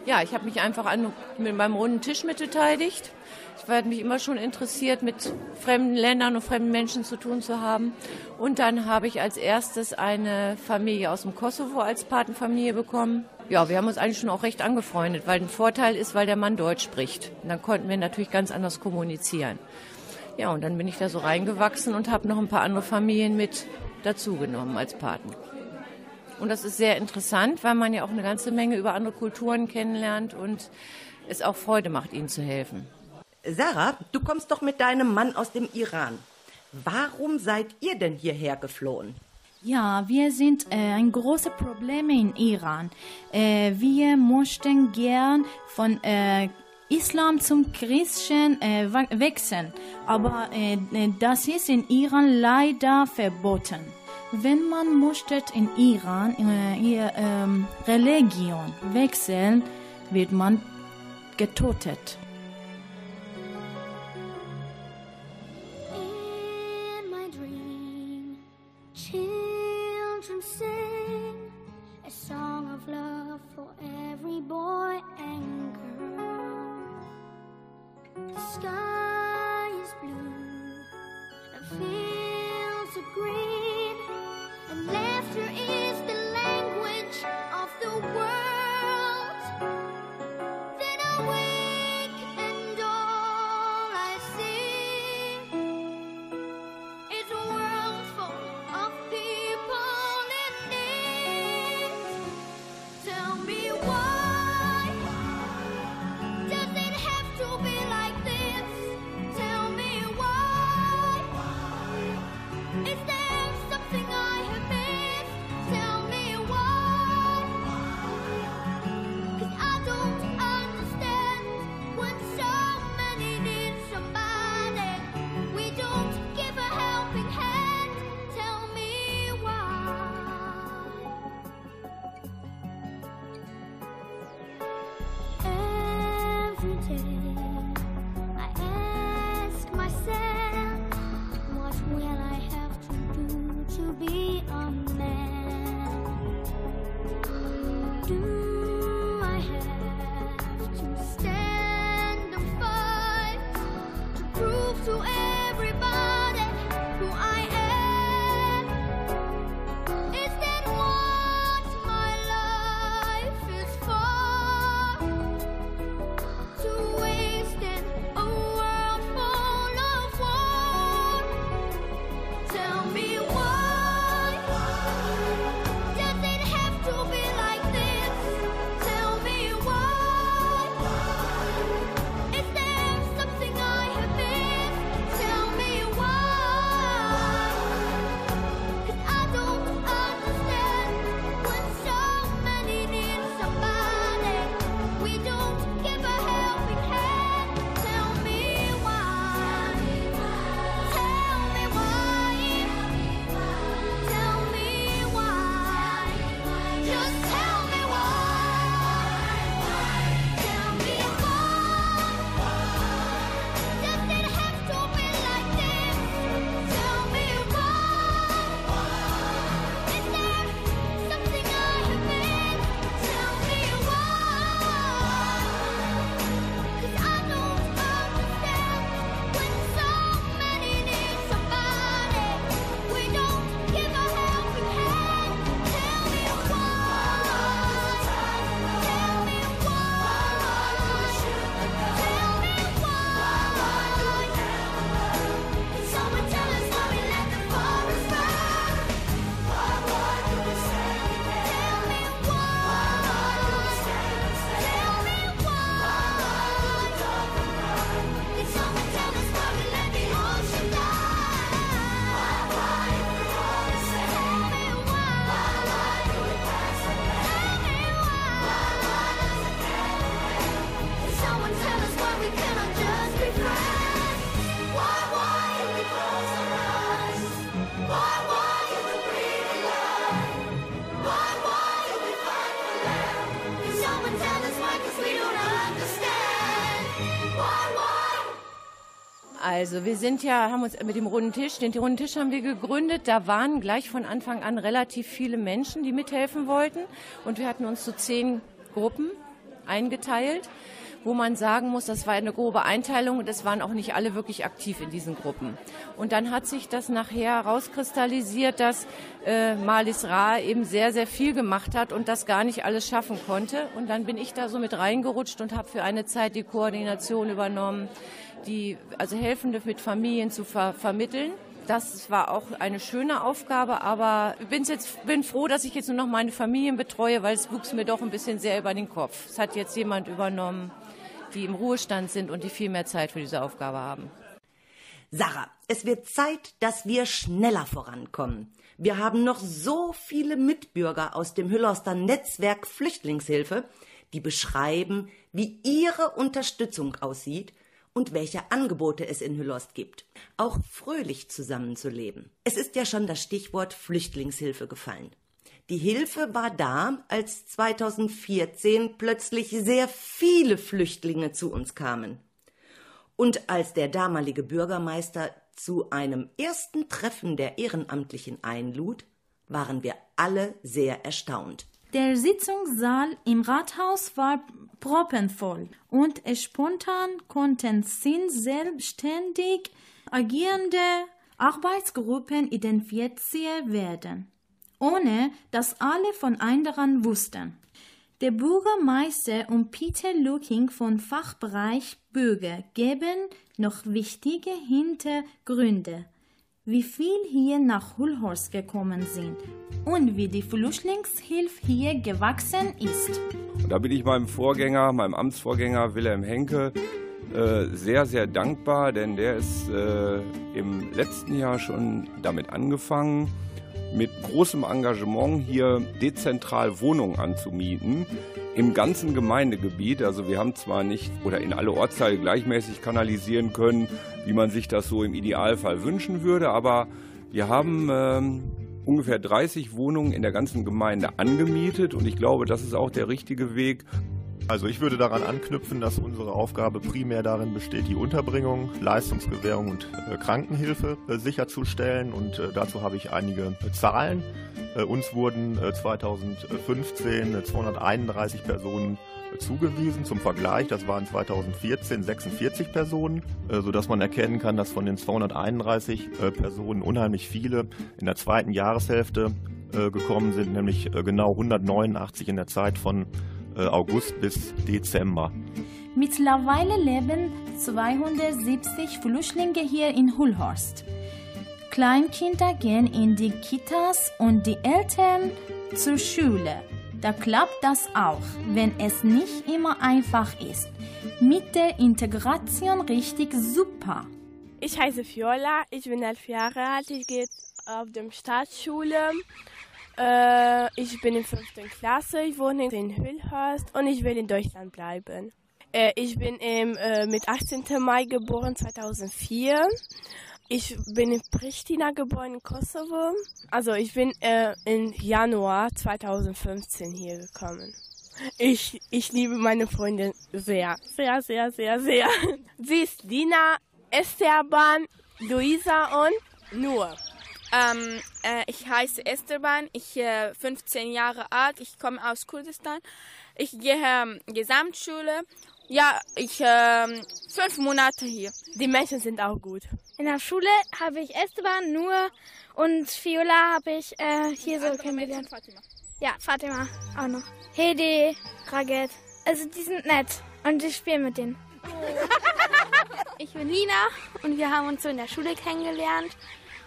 Ja, 0.08 0.22
ich 0.22 0.32
habe 0.32 0.46
mich 0.46 0.62
einfach 0.62 0.86
an, 0.86 1.12
mit 1.36 1.54
meinem 1.54 1.76
runden 1.76 2.00
Tisch 2.00 2.24
mit 2.24 2.38
beteiligt. 2.38 3.10
Ich 3.58 3.68
habe 3.68 3.86
mich 3.86 4.00
immer 4.00 4.18
schon 4.18 4.38
interessiert, 4.38 5.02
mit 5.02 5.16
fremden 5.60 5.94
Ländern 5.96 6.34
und 6.34 6.40
fremden 6.40 6.70
Menschen 6.70 7.04
zu 7.04 7.18
tun 7.18 7.42
zu 7.42 7.60
haben. 7.60 7.92
Und 8.38 8.58
dann 8.58 8.86
habe 8.86 9.06
ich 9.06 9.20
als 9.20 9.36
erstes 9.36 9.92
eine 9.92 10.56
Familie 10.66 11.10
aus 11.10 11.22
dem 11.22 11.34
Kosovo 11.34 11.80
als 11.80 12.04
Patenfamilie 12.04 12.72
bekommen. 12.72 13.26
Ja, 13.50 13.68
wir 13.68 13.76
haben 13.76 13.86
uns 13.86 13.98
eigentlich 13.98 14.16
schon 14.16 14.30
auch 14.30 14.44
recht 14.44 14.62
angefreundet, 14.62 15.24
weil 15.26 15.42
ein 15.42 15.48
Vorteil 15.50 15.94
ist, 15.94 16.14
weil 16.14 16.24
der 16.24 16.36
Mann 16.36 16.56
Deutsch 16.56 16.84
spricht. 16.84 17.30
Und 17.42 17.50
dann 17.50 17.60
konnten 17.60 17.90
wir 17.90 17.98
natürlich 17.98 18.30
ganz 18.30 18.50
anders 18.50 18.80
kommunizieren. 18.80 19.58
Ja, 20.38 20.50
und 20.54 20.64
dann 20.64 20.78
bin 20.78 20.88
ich 20.88 20.96
da 20.96 21.10
so 21.10 21.18
reingewachsen 21.18 21.94
und 21.94 22.10
habe 22.10 22.28
noch 22.28 22.38
ein 22.38 22.48
paar 22.48 22.62
andere 22.62 22.82
Familien 22.82 23.36
mit 23.36 23.66
dazugenommen 24.04 24.78
als 24.78 24.94
Paten. 24.94 25.34
Und 26.40 26.48
das 26.48 26.64
ist 26.64 26.76
sehr 26.76 26.96
interessant, 26.96 27.64
weil 27.64 27.74
man 27.74 27.92
ja 27.92 28.04
auch 28.04 28.10
eine 28.10 28.22
ganze 28.22 28.50
Menge 28.50 28.76
über 28.76 28.94
andere 28.94 29.12
Kulturen 29.12 29.68
kennenlernt 29.68 30.34
und 30.34 30.70
es 31.28 31.42
auch 31.42 31.56
Freude 31.56 31.90
macht, 31.90 32.12
ihnen 32.12 32.28
zu 32.28 32.42
helfen. 32.42 32.86
Sarah, 33.44 33.96
du 34.12 34.20
kommst 34.20 34.50
doch 34.50 34.60
mit 34.60 34.80
deinem 34.80 35.12
Mann 35.14 35.34
aus 35.34 35.52
dem 35.52 35.68
Iran. 35.72 36.18
Warum 36.72 37.38
seid 37.38 37.66
ihr 37.80 37.98
denn 37.98 38.14
hierher 38.16 38.56
geflohen? 38.56 39.14
Ja, 39.62 40.04
wir 40.06 40.30
sind 40.30 40.66
äh, 40.70 40.76
ein 40.76 41.10
großes 41.10 41.52
Problem 41.58 42.10
in 42.10 42.36
Iran. 42.36 42.90
Äh, 43.32 43.72
wir 43.76 44.16
möchten 44.16 44.92
gern 44.92 45.44
von 45.68 46.02
äh, 46.04 46.48
Islam 46.88 47.40
zum 47.40 47.72
Christen 47.72 48.60
äh, 48.62 48.88
wechseln, 48.92 49.72
aber 50.06 50.48
äh, 50.52 50.78
das 51.18 51.48
ist 51.48 51.68
in 51.68 51.88
Iran 51.88 52.40
leider 52.40 53.06
verboten. 53.06 53.80
Wenn 54.32 54.68
man 54.68 55.00
möchte 55.00 55.42
in 55.54 55.68
Iran 55.76 56.36
äh, 56.38 56.76
ihr 56.76 57.12
ähm, 57.16 57.66
Religion 57.86 58.74
wechseln, 58.92 59.62
wird 60.10 60.32
man 60.32 60.60
getötet. 61.38 62.18
sky 78.58 78.97
Also 289.58 289.84
wir 289.84 289.96
sind 289.96 290.22
ja, 290.22 290.52
haben 290.52 290.62
uns 290.62 290.80
mit 290.84 290.94
dem 290.94 291.08
runden 291.08 291.32
Tisch, 291.32 291.58
den 291.58 291.72
runden 291.72 291.96
Tisch 291.96 292.14
haben 292.14 292.30
wir 292.30 292.42
gegründet. 292.42 293.08
Da 293.08 293.26
waren 293.26 293.60
gleich 293.60 293.90
von 293.90 294.04
Anfang 294.04 294.44
an 294.44 294.56
relativ 294.56 295.08
viele 295.08 295.36
Menschen, 295.36 295.82
die 295.82 295.90
mithelfen 295.90 296.46
wollten. 296.46 296.78
Und 297.24 297.38
wir 297.38 297.48
hatten 297.48 297.64
uns 297.64 297.82
zu 297.82 297.92
zehn 297.92 298.40
Gruppen 298.72 299.10
eingeteilt 299.66 300.48
wo 301.04 301.14
man 301.14 301.36
sagen 301.36 301.68
muss, 301.68 301.86
das 301.86 302.06
war 302.06 302.14
eine 302.14 302.32
grobe 302.32 302.64
Einteilung 302.64 303.18
und 303.18 303.28
es 303.28 303.44
waren 303.44 303.62
auch 303.62 303.72
nicht 303.72 303.94
alle 303.94 304.14
wirklich 304.14 304.44
aktiv 304.44 304.80
in 304.80 304.90
diesen 304.90 305.14
Gruppen. 305.14 305.56
Und 305.96 306.12
dann 306.12 306.30
hat 306.30 306.46
sich 306.46 306.68
das 306.68 306.88
nachher 306.88 307.44
herauskristallisiert, 307.44 308.60
dass 308.60 308.86
äh, 309.24 309.54
Malis 309.54 310.04
Ra 310.04 310.38
eben 310.38 310.64
sehr, 310.64 310.92
sehr 310.92 311.06
viel 311.06 311.34
gemacht 311.34 311.74
hat 311.74 311.92
und 311.92 312.08
das 312.08 312.26
gar 312.26 312.44
nicht 312.44 312.64
alles 312.64 312.88
schaffen 312.88 313.18
konnte. 313.26 313.68
Und 313.76 313.88
dann 313.88 314.04
bin 314.04 314.18
ich 314.18 314.34
da 314.34 314.48
so 314.48 314.58
mit 314.58 314.76
reingerutscht 314.76 315.40
und 315.40 315.56
habe 315.56 315.68
für 315.68 315.82
eine 315.82 316.04
Zeit 316.04 316.34
die 316.34 316.42
Koordination 316.42 317.30
übernommen, 317.30 317.88
die 318.48 318.78
also 318.96 319.16
Helfende 319.16 319.60
mit 319.64 319.80
Familien 319.80 320.30
zu 320.30 320.44
ver 320.44 320.72
vermitteln. 320.72 321.32
Das 321.66 322.10
war 322.10 322.30
auch 322.30 322.44
eine 322.60 322.80
schöne 322.80 323.22
Aufgabe, 323.22 323.82
aber 323.82 324.34
bin 324.48 324.64
jetzt 324.64 325.06
bin 325.06 325.22
froh, 325.22 325.48
dass 325.48 325.64
ich 325.64 325.74
jetzt 325.74 325.88
nur 325.88 325.98
noch 325.98 326.06
meine 326.06 326.32
Familien 326.32 326.78
betreue, 326.78 327.22
weil 327.22 327.34
es 327.34 327.52
wuchs 327.52 327.74
mir 327.74 327.84
doch 327.84 328.00
ein 328.00 328.10
bisschen 328.10 328.38
sehr 328.38 328.58
über 328.58 328.72
den 328.72 328.88
Kopf. 328.88 329.26
Es 329.28 329.38
hat 329.38 329.54
jetzt 329.54 329.76
jemand 329.76 330.08
übernommen, 330.08 330.70
die 331.34 331.44
im 331.44 331.54
Ruhestand 331.54 332.10
sind 332.10 332.30
und 332.30 332.42
die 332.42 332.48
viel 332.48 332.70
mehr 332.70 332.86
Zeit 332.86 333.12
für 333.12 333.20
diese 333.20 333.42
Aufgabe 333.42 333.76
haben. 333.76 334.10
Sarah, 335.10 335.50
es 335.68 335.84
wird 335.84 336.06
Zeit, 336.06 336.54
dass 336.60 336.86
wir 336.86 337.04
schneller 337.04 337.66
vorankommen. 337.66 338.50
Wir 338.78 338.96
haben 338.96 339.24
noch 339.24 339.40
so 339.40 339.92
viele 339.92 340.36
Mitbürger 340.36 341.16
aus 341.16 341.34
dem 341.34 341.50
Hüllhorster 341.50 341.94
Netzwerk 341.94 342.66
Flüchtlingshilfe, 342.66 343.64
die 344.14 344.20
beschreiben, 344.20 345.10
wie 345.32 345.60
ihre 345.64 346.10
Unterstützung 346.10 346.96
aussieht 346.96 347.52
und 347.98 348.12
welche 348.12 348.52
Angebote 348.52 349.08
es 349.08 349.20
in 349.20 349.36
Hüllhorst 349.36 349.74
gibt. 349.74 350.04
Auch 350.36 350.58
fröhlich 350.70 351.28
zusammenzuleben. 351.30 352.30
Es 352.44 352.56
ist 352.56 352.76
ja 352.76 352.86
schon 352.86 353.08
das 353.08 353.20
Stichwort 353.20 353.74
Flüchtlingshilfe 353.74 354.68
gefallen. 354.68 355.10
Die 355.68 355.78
Hilfe 355.78 356.32
war 356.32 356.50
da, 356.50 357.04
als 357.08 357.48
2014 357.48 358.98
plötzlich 358.98 359.50
sehr 359.50 359.88
viele 359.88 360.58
Flüchtlinge 360.58 361.32
zu 361.32 361.50
uns 361.50 361.74
kamen. 361.74 362.20
Und 363.16 363.50
als 363.50 363.74
der 363.74 363.88
damalige 363.88 364.44
Bürgermeister 364.44 365.34
zu 365.56 365.90
einem 365.90 366.30
ersten 366.38 366.88
Treffen 366.88 367.36
der 367.36 367.58
Ehrenamtlichen 367.58 368.38
einlud, 368.42 369.06
waren 369.48 369.82
wir 369.82 369.96
alle 370.14 370.54
sehr 370.62 371.04
erstaunt. 371.04 371.66
Der 371.92 372.16
Sitzungssaal 372.16 373.16
im 373.24 373.42
Rathaus 373.42 374.16
war 374.16 374.44
proppenvoll 374.80 375.68
und 375.90 376.22
spontan 376.34 377.10
konnten 377.28 377.82
zehn 377.82 378.28
selbstständig 378.30 379.70
agierende 380.10 380.78
Arbeitsgruppen 381.38 382.50
identifiziert 382.50 383.72
werden 383.72 384.30
ohne 384.78 385.30
dass 385.50 385.80
alle 385.80 386.12
von 386.14 386.36
anderen 386.36 387.04
wussten. 387.04 387.56
Der 388.20 388.30
Bürgermeister 388.32 389.48
und 389.48 389.70
Peter 389.70 390.12
Looking 390.12 390.70
von 390.70 390.98
Fachbereich 390.98 391.98
Bürger 392.12 392.64
geben 392.74 393.28
noch 393.56 393.84
wichtige 393.84 394.50
Hintergründe, 394.50 396.04
wie 396.68 396.82
viel 396.82 397.24
hier 397.26 397.58
nach 397.58 397.96
Hullhorst 397.96 398.52
gekommen 398.52 399.00
sind 399.00 399.38
und 399.86 400.18
wie 400.18 400.28
die 400.28 400.42
Flüchtlingshilfe 400.42 401.66
hier 401.66 401.98
gewachsen 401.98 402.74
ist. 402.78 403.18
Da 403.70 403.78
bin 403.78 403.90
ich 403.90 404.04
meinem 404.04 404.28
Vorgänger, 404.28 404.92
meinem 404.92 405.14
Amtsvorgänger 405.14 405.94
Wilhelm 405.94 406.22
Henke, 406.22 406.74
äh, 407.34 407.74
sehr, 407.74 408.04
sehr 408.04 408.26
dankbar, 408.26 408.92
denn 408.92 409.16
der 409.16 409.36
ist 409.36 409.70
äh, 409.70 410.20
im 410.52 410.92
letzten 410.92 411.38
Jahr 411.38 411.58
schon 411.58 412.06
damit 412.20 412.50
angefangen, 412.50 413.28
mit 413.94 414.10
großem 414.22 414.64
Engagement 414.64 415.44
hier 415.46 415.82
dezentral 416.00 416.80
Wohnungen 416.80 417.18
anzumieten 417.18 418.06
im 418.54 418.74
ganzen 418.74 419.14
Gemeindegebiet. 419.14 420.02
Also 420.02 420.28
wir 420.28 420.38
haben 420.38 420.54
zwar 420.54 420.82
nicht 420.82 421.12
oder 421.24 421.40
in 421.40 421.52
alle 421.52 421.72
Ortsteile 421.72 422.18
gleichmäßig 422.18 422.82
kanalisieren 422.82 423.52
können, 423.52 423.88
wie 424.26 424.32
man 424.32 424.50
sich 424.50 424.68
das 424.68 424.88
so 424.88 425.04
im 425.04 425.14
Idealfall 425.14 425.84
wünschen 425.84 426.22
würde, 426.22 426.50
aber 426.50 426.88
wir 427.30 427.48
haben 427.48 427.88
ähm, 427.90 428.42
ungefähr 428.84 429.18
30 429.18 429.76
Wohnungen 429.76 430.12
in 430.12 430.22
der 430.22 430.32
ganzen 430.32 430.64
Gemeinde 430.64 431.18
angemietet 431.18 431.94
und 431.94 432.06
ich 432.06 432.16
glaube, 432.16 432.46
das 432.46 432.62
ist 432.62 432.74
auch 432.74 432.90
der 432.90 433.08
richtige 433.08 433.54
Weg, 433.54 433.84
also 434.48 434.66
ich 434.66 434.80
würde 434.80 434.96
daran 434.96 435.22
anknüpfen, 435.22 435.80
dass 435.80 435.98
unsere 435.98 436.32
Aufgabe 436.32 436.80
primär 436.80 437.22
darin 437.22 437.52
besteht, 437.52 437.86
die 437.86 437.94
Unterbringung, 437.94 438.70
Leistungsgewährung 438.80 439.70
und 439.70 439.88
äh, 440.10 440.16
Krankenhilfe 440.16 440.96
äh, 441.06 441.18
sicherzustellen. 441.18 442.12
Und 442.14 442.38
äh, 442.38 442.48
dazu 442.52 442.80
habe 442.80 442.96
ich 442.96 443.12
einige 443.12 443.54
äh, 443.64 443.70
Zahlen. 443.72 444.22
Äh, 444.74 444.82
uns 444.84 445.14
wurden 445.14 445.58
2015 445.58 447.34
äh, 447.34 447.44
231 447.44 448.42
Personen 448.42 448.96
zugewiesen. 449.38 450.06
Zum 450.06 450.18
Vergleich, 450.18 450.68
das 450.68 450.88
waren 450.88 451.06
2014 451.06 452.02
46 452.02 452.72
Personen, 452.72 453.22
sodass 453.50 453.86
man 453.86 454.00
erkennen 454.00 454.38
kann, 454.38 454.56
dass 454.56 454.72
von 454.72 454.86
den 454.86 454.96
231 454.96 456.08
Personen 456.32 456.80
unheimlich 456.80 457.28
viele 457.28 457.66
in 458.00 458.06
der 458.06 458.16
zweiten 458.16 458.52
Jahreshälfte 458.52 459.32
gekommen 459.70 460.32
sind, 460.32 460.54
nämlich 460.54 460.90
genau 461.04 461.32
189 461.32 462.28
in 462.28 462.36
der 462.36 462.46
Zeit 462.46 462.78
von 462.78 463.04
August 463.58 464.20
bis 464.20 464.54
Dezember. 464.66 465.32
Mittlerweile 465.94 466.76
leben 466.76 467.32
270 467.58 468.98
Flüchtlinge 468.98 469.60
hier 469.60 469.88
in 469.88 470.16
Hullhorst. 470.16 470.84
Kleinkinder 471.70 472.54
gehen 472.54 472.86
in 472.86 473.16
die 473.16 473.30
Kitas 473.30 474.12
und 474.18 474.46
die 474.46 474.58
Eltern 474.62 475.30
zur 475.74 475.98
Schule. 475.98 476.62
Da 477.00 477.12
klappt 477.12 477.62
das 477.62 477.88
auch, 477.94 478.22
wenn 478.48 478.78
es 478.80 479.04
nicht 479.04 479.48
immer 479.48 479.80
einfach 479.80 480.40
ist. 480.40 480.68
Mit 481.20 481.54
der 481.54 481.78
Integration 481.78 482.80
richtig 482.80 483.32
super. 483.32 484.06
Ich 484.60 484.78
heiße 484.78 485.04
Fiola, 485.04 485.62
ich 485.70 485.84
bin 485.84 486.02
elf 486.02 486.26
Jahre 486.26 486.60
alt, 486.60 486.90
ich 486.90 487.06
gehe 487.06 487.26
auf 487.66 487.90
der 487.92 488.10
Staatsschule 488.10 489.12
äh, 489.98 490.68
ich 490.76 491.00
bin 491.00 491.16
in 491.16 491.24
fünften 491.24 491.68
Klasse, 491.68 492.22
ich 492.22 492.38
wohne 492.38 492.66
in 492.66 492.96
Hüllhorst 492.96 493.74
und 493.74 493.86
ich 493.86 494.04
will 494.04 494.16
in 494.16 494.26
Deutschland 494.26 494.72
bleiben. 494.72 495.32
Äh, 495.72 495.92
ich 495.96 496.18
bin 496.18 496.36
im, 496.36 496.76
äh, 496.76 497.06
mit 497.06 497.28
18. 497.28 497.64
Mai 497.80 498.04
geboren, 498.04 498.56
2004. 498.56 499.68
Ich 500.48 500.76
bin 500.94 501.12
in 501.12 501.20
Pristina 501.30 501.90
geboren, 501.90 502.34
in 502.34 502.42
Kosovo. 502.42 503.12
Also 503.50 503.74
ich 503.74 503.92
bin 503.92 504.12
äh, 504.20 504.54
im 504.64 504.92
Januar 504.94 505.68
2015 505.74 506.92
hier 506.92 507.18
gekommen. 507.18 507.74
Ich, 508.38 508.80
ich 508.90 509.12
liebe 509.12 509.36
meine 509.36 509.66
Freundin 509.66 510.12
sehr, 510.32 510.76
sehr, 510.96 511.20
sehr, 511.22 511.50
sehr, 511.52 511.80
sehr. 511.80 512.08
Sie 512.58 512.82
ist 512.82 513.02
Dina, 513.08 513.56
Esteban, 513.90 514.86
Luisa 515.20 516.04
und 516.04 516.60
Nur. 516.60 516.96
Ähm, 517.52 518.00
äh, 518.22 518.44
ich 518.46 518.66
heiße 518.68 519.04
Esteban, 519.06 519.68
ich 519.72 519.94
bin 519.94 520.04
äh, 520.04 520.34
15 520.34 520.92
Jahre 520.92 521.32
alt, 521.32 521.60
ich 521.60 521.78
komme 521.78 521.98
aus 522.04 522.26
Kurdistan. 522.26 522.78
Ich 523.36 523.58
gehe 523.58 523.76
ähm, 523.82 524.20
Gesamtschule. 524.26 525.22
Ja, 525.68 526.00
ich 526.16 526.40
äh, 526.40 526.86
fünf 527.30 527.58
Monate 527.58 528.06
hier. 528.06 528.30
Die 528.56 528.68
Menschen 528.68 529.00
sind 529.00 529.20
auch 529.20 529.38
gut. 529.40 529.62
In 529.98 530.06
der 530.06 530.18
Schule 530.18 530.48
habe 530.80 531.00
ich 531.00 531.14
Esteban 531.14 531.72
nur 531.72 532.10
und 532.54 532.86
Viola 533.04 533.54
habe 533.54 533.72
ich 533.72 533.98
äh, 533.98 534.34
hier 534.34 534.60
so 534.60 534.76
kennengelernt. 534.78 535.28
Fatima. 535.28 535.60
Ja, 536.00 536.14
Fatima 536.18 536.66
auch 536.98 537.08
noch. 537.08 537.22
Hedi, 537.54 538.16
Raget. 538.50 538.90
Also 539.26 539.46
die 539.48 539.62
sind 539.62 539.84
nett 539.84 540.06
und 540.44 540.62
ich 540.62 540.76
spiele 540.76 541.00
mit 541.00 541.18
denen. 541.18 541.36
ich 543.18 543.32
bin 543.32 543.48
Lina 543.48 543.88
und 544.22 544.38
wir 544.38 544.50
haben 544.50 544.68
uns 544.68 544.82
so 544.82 544.88
in 544.88 544.96
der 544.96 545.08
Schule 545.08 545.34
kennengelernt. 545.34 546.16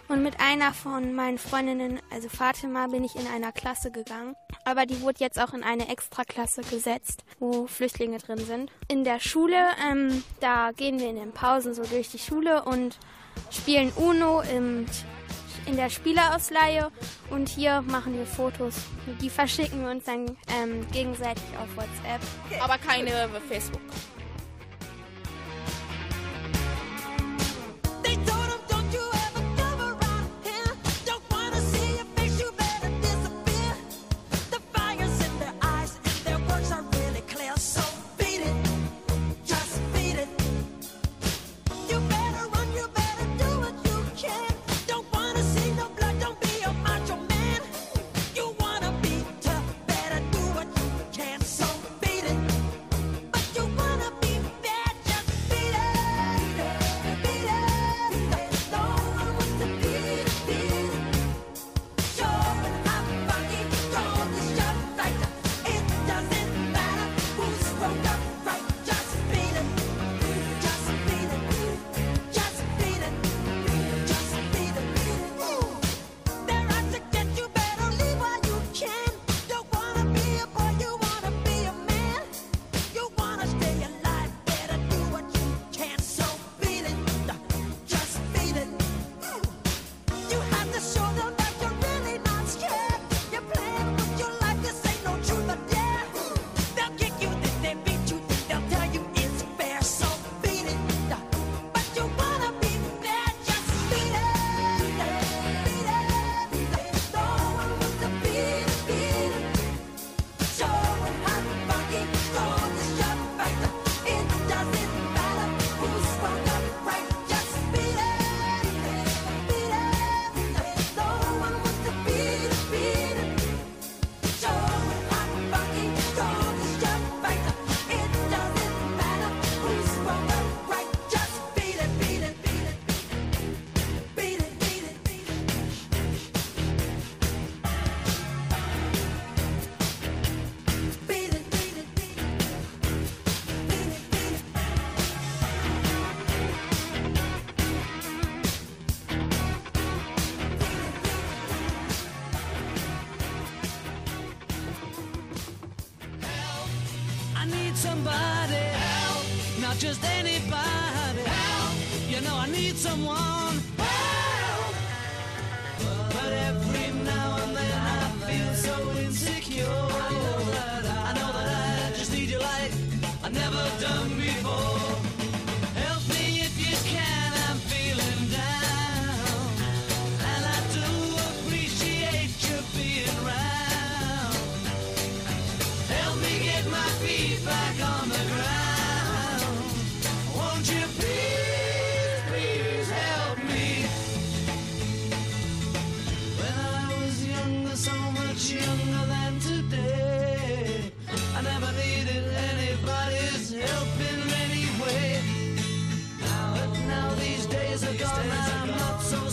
Und 0.08 0.22
mit 0.22 0.40
einer 0.40 0.74
von 0.74 1.14
meinen 1.14 1.38
Freundinnen, 1.38 2.00
also 2.10 2.28
Fatima, 2.28 2.86
bin 2.86 3.04
ich 3.04 3.16
in 3.16 3.26
einer 3.26 3.52
Klasse 3.52 3.90
gegangen. 3.90 4.34
Aber 4.64 4.86
die 4.86 5.00
wurde 5.00 5.20
jetzt 5.20 5.40
auch 5.40 5.54
in 5.54 5.64
eine 5.64 5.88
Extraklasse 5.88 6.62
gesetzt, 6.62 7.24
wo 7.38 7.66
Flüchtlinge 7.66 8.18
drin 8.18 8.38
sind. 8.38 8.70
In 8.88 9.04
der 9.04 9.20
Schule, 9.20 9.56
ähm, 9.90 10.22
da 10.40 10.70
gehen 10.72 10.98
wir 10.98 11.08
in 11.08 11.16
den 11.16 11.32
Pausen 11.32 11.74
so 11.74 11.82
durch 11.84 12.10
die 12.10 12.18
Schule 12.18 12.62
und 12.64 12.98
spielen 13.50 13.92
Uno 13.96 14.42
im, 14.42 14.86
in 15.66 15.76
der 15.76 15.88
Spielerausleihe. 15.88 16.90
Und 17.30 17.48
hier 17.48 17.82
machen 17.82 18.14
wir 18.14 18.26
Fotos. 18.26 18.74
Die 19.20 19.30
verschicken 19.30 19.82
wir 19.82 19.90
uns 19.90 20.04
dann 20.04 20.36
ähm, 20.60 20.86
gegenseitig 20.92 21.44
auf 21.60 21.74
WhatsApp. 21.76 22.20
Aber 22.62 22.78
keine 22.78 23.28
Facebook. 23.48 23.80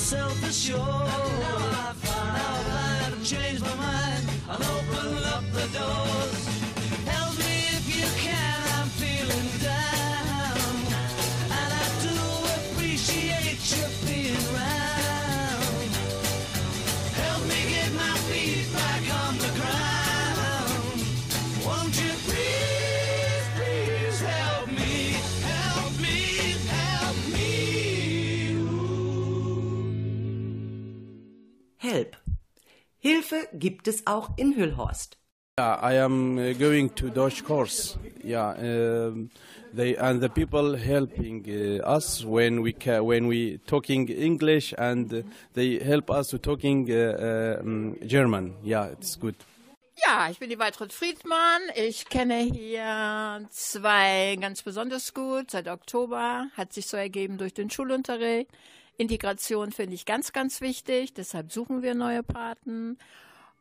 Self-assured. 0.10 0.80
Now 0.80 1.94
I've 1.94 3.12
learned 3.12 3.24
to 3.24 3.30
change 3.30 3.62
my 3.62 3.76
mind 3.76 3.89
Hilfe 33.02 33.48
gibt 33.54 33.88
es 33.88 34.06
auch 34.08 34.32
in 34.38 34.56
Hüllhorst. 34.56 35.18
Yeah, 35.58 35.80
I 35.82 36.00
am 36.00 36.38
uh, 36.38 36.54
going 36.54 36.94
to 36.96 37.10
Deutsch 37.10 37.44
course. 37.44 37.98
Yeah, 38.24 38.52
um, 38.52 39.30
they 39.74 39.98
and 39.98 40.22
the 40.22 40.30
people 40.30 40.78
helping 40.78 41.46
uh, 41.48 41.96
us 41.98 42.24
when 42.26 42.62
we 42.62 42.74
ca- 42.74 43.02
when 43.02 43.28
we 43.28 43.60
talking 43.68 44.08
English 44.10 44.74
and 44.78 45.14
uh, 45.14 45.22
they 45.54 45.80
help 45.80 46.10
us 46.10 46.28
to 46.30 46.38
talking 46.38 46.90
uh, 46.90 47.60
um, 47.62 47.98
German. 48.06 48.56
Yeah, 48.64 48.92
it's 48.92 49.18
good. 49.18 49.36
Ja, 50.06 50.30
ich 50.30 50.40
bin 50.40 50.50
die 50.50 50.60
Waltraud 50.60 50.94
Friedmann. 50.94 51.62
Ich 51.76 52.06
kenne 52.08 52.40
hier 52.40 53.46
zwei 53.50 54.38
ganz 54.40 54.64
besonders 54.64 55.14
gut 55.14 55.52
seit 55.52 55.68
Oktober. 55.68 56.48
Hat 56.56 56.72
sich 56.74 56.88
so 56.88 56.96
ergeben 56.96 57.38
durch 57.38 57.54
den 57.54 57.70
Schulunterricht. 57.70 58.50
Integration 59.00 59.72
finde 59.72 59.96
ich 59.96 60.06
ganz, 60.06 60.34
ganz 60.34 60.60
wichtig. 60.60 61.14
Deshalb 61.14 61.52
suchen 61.52 61.82
wir 61.82 61.96
neue 61.96 62.22
Paten. 62.22 62.98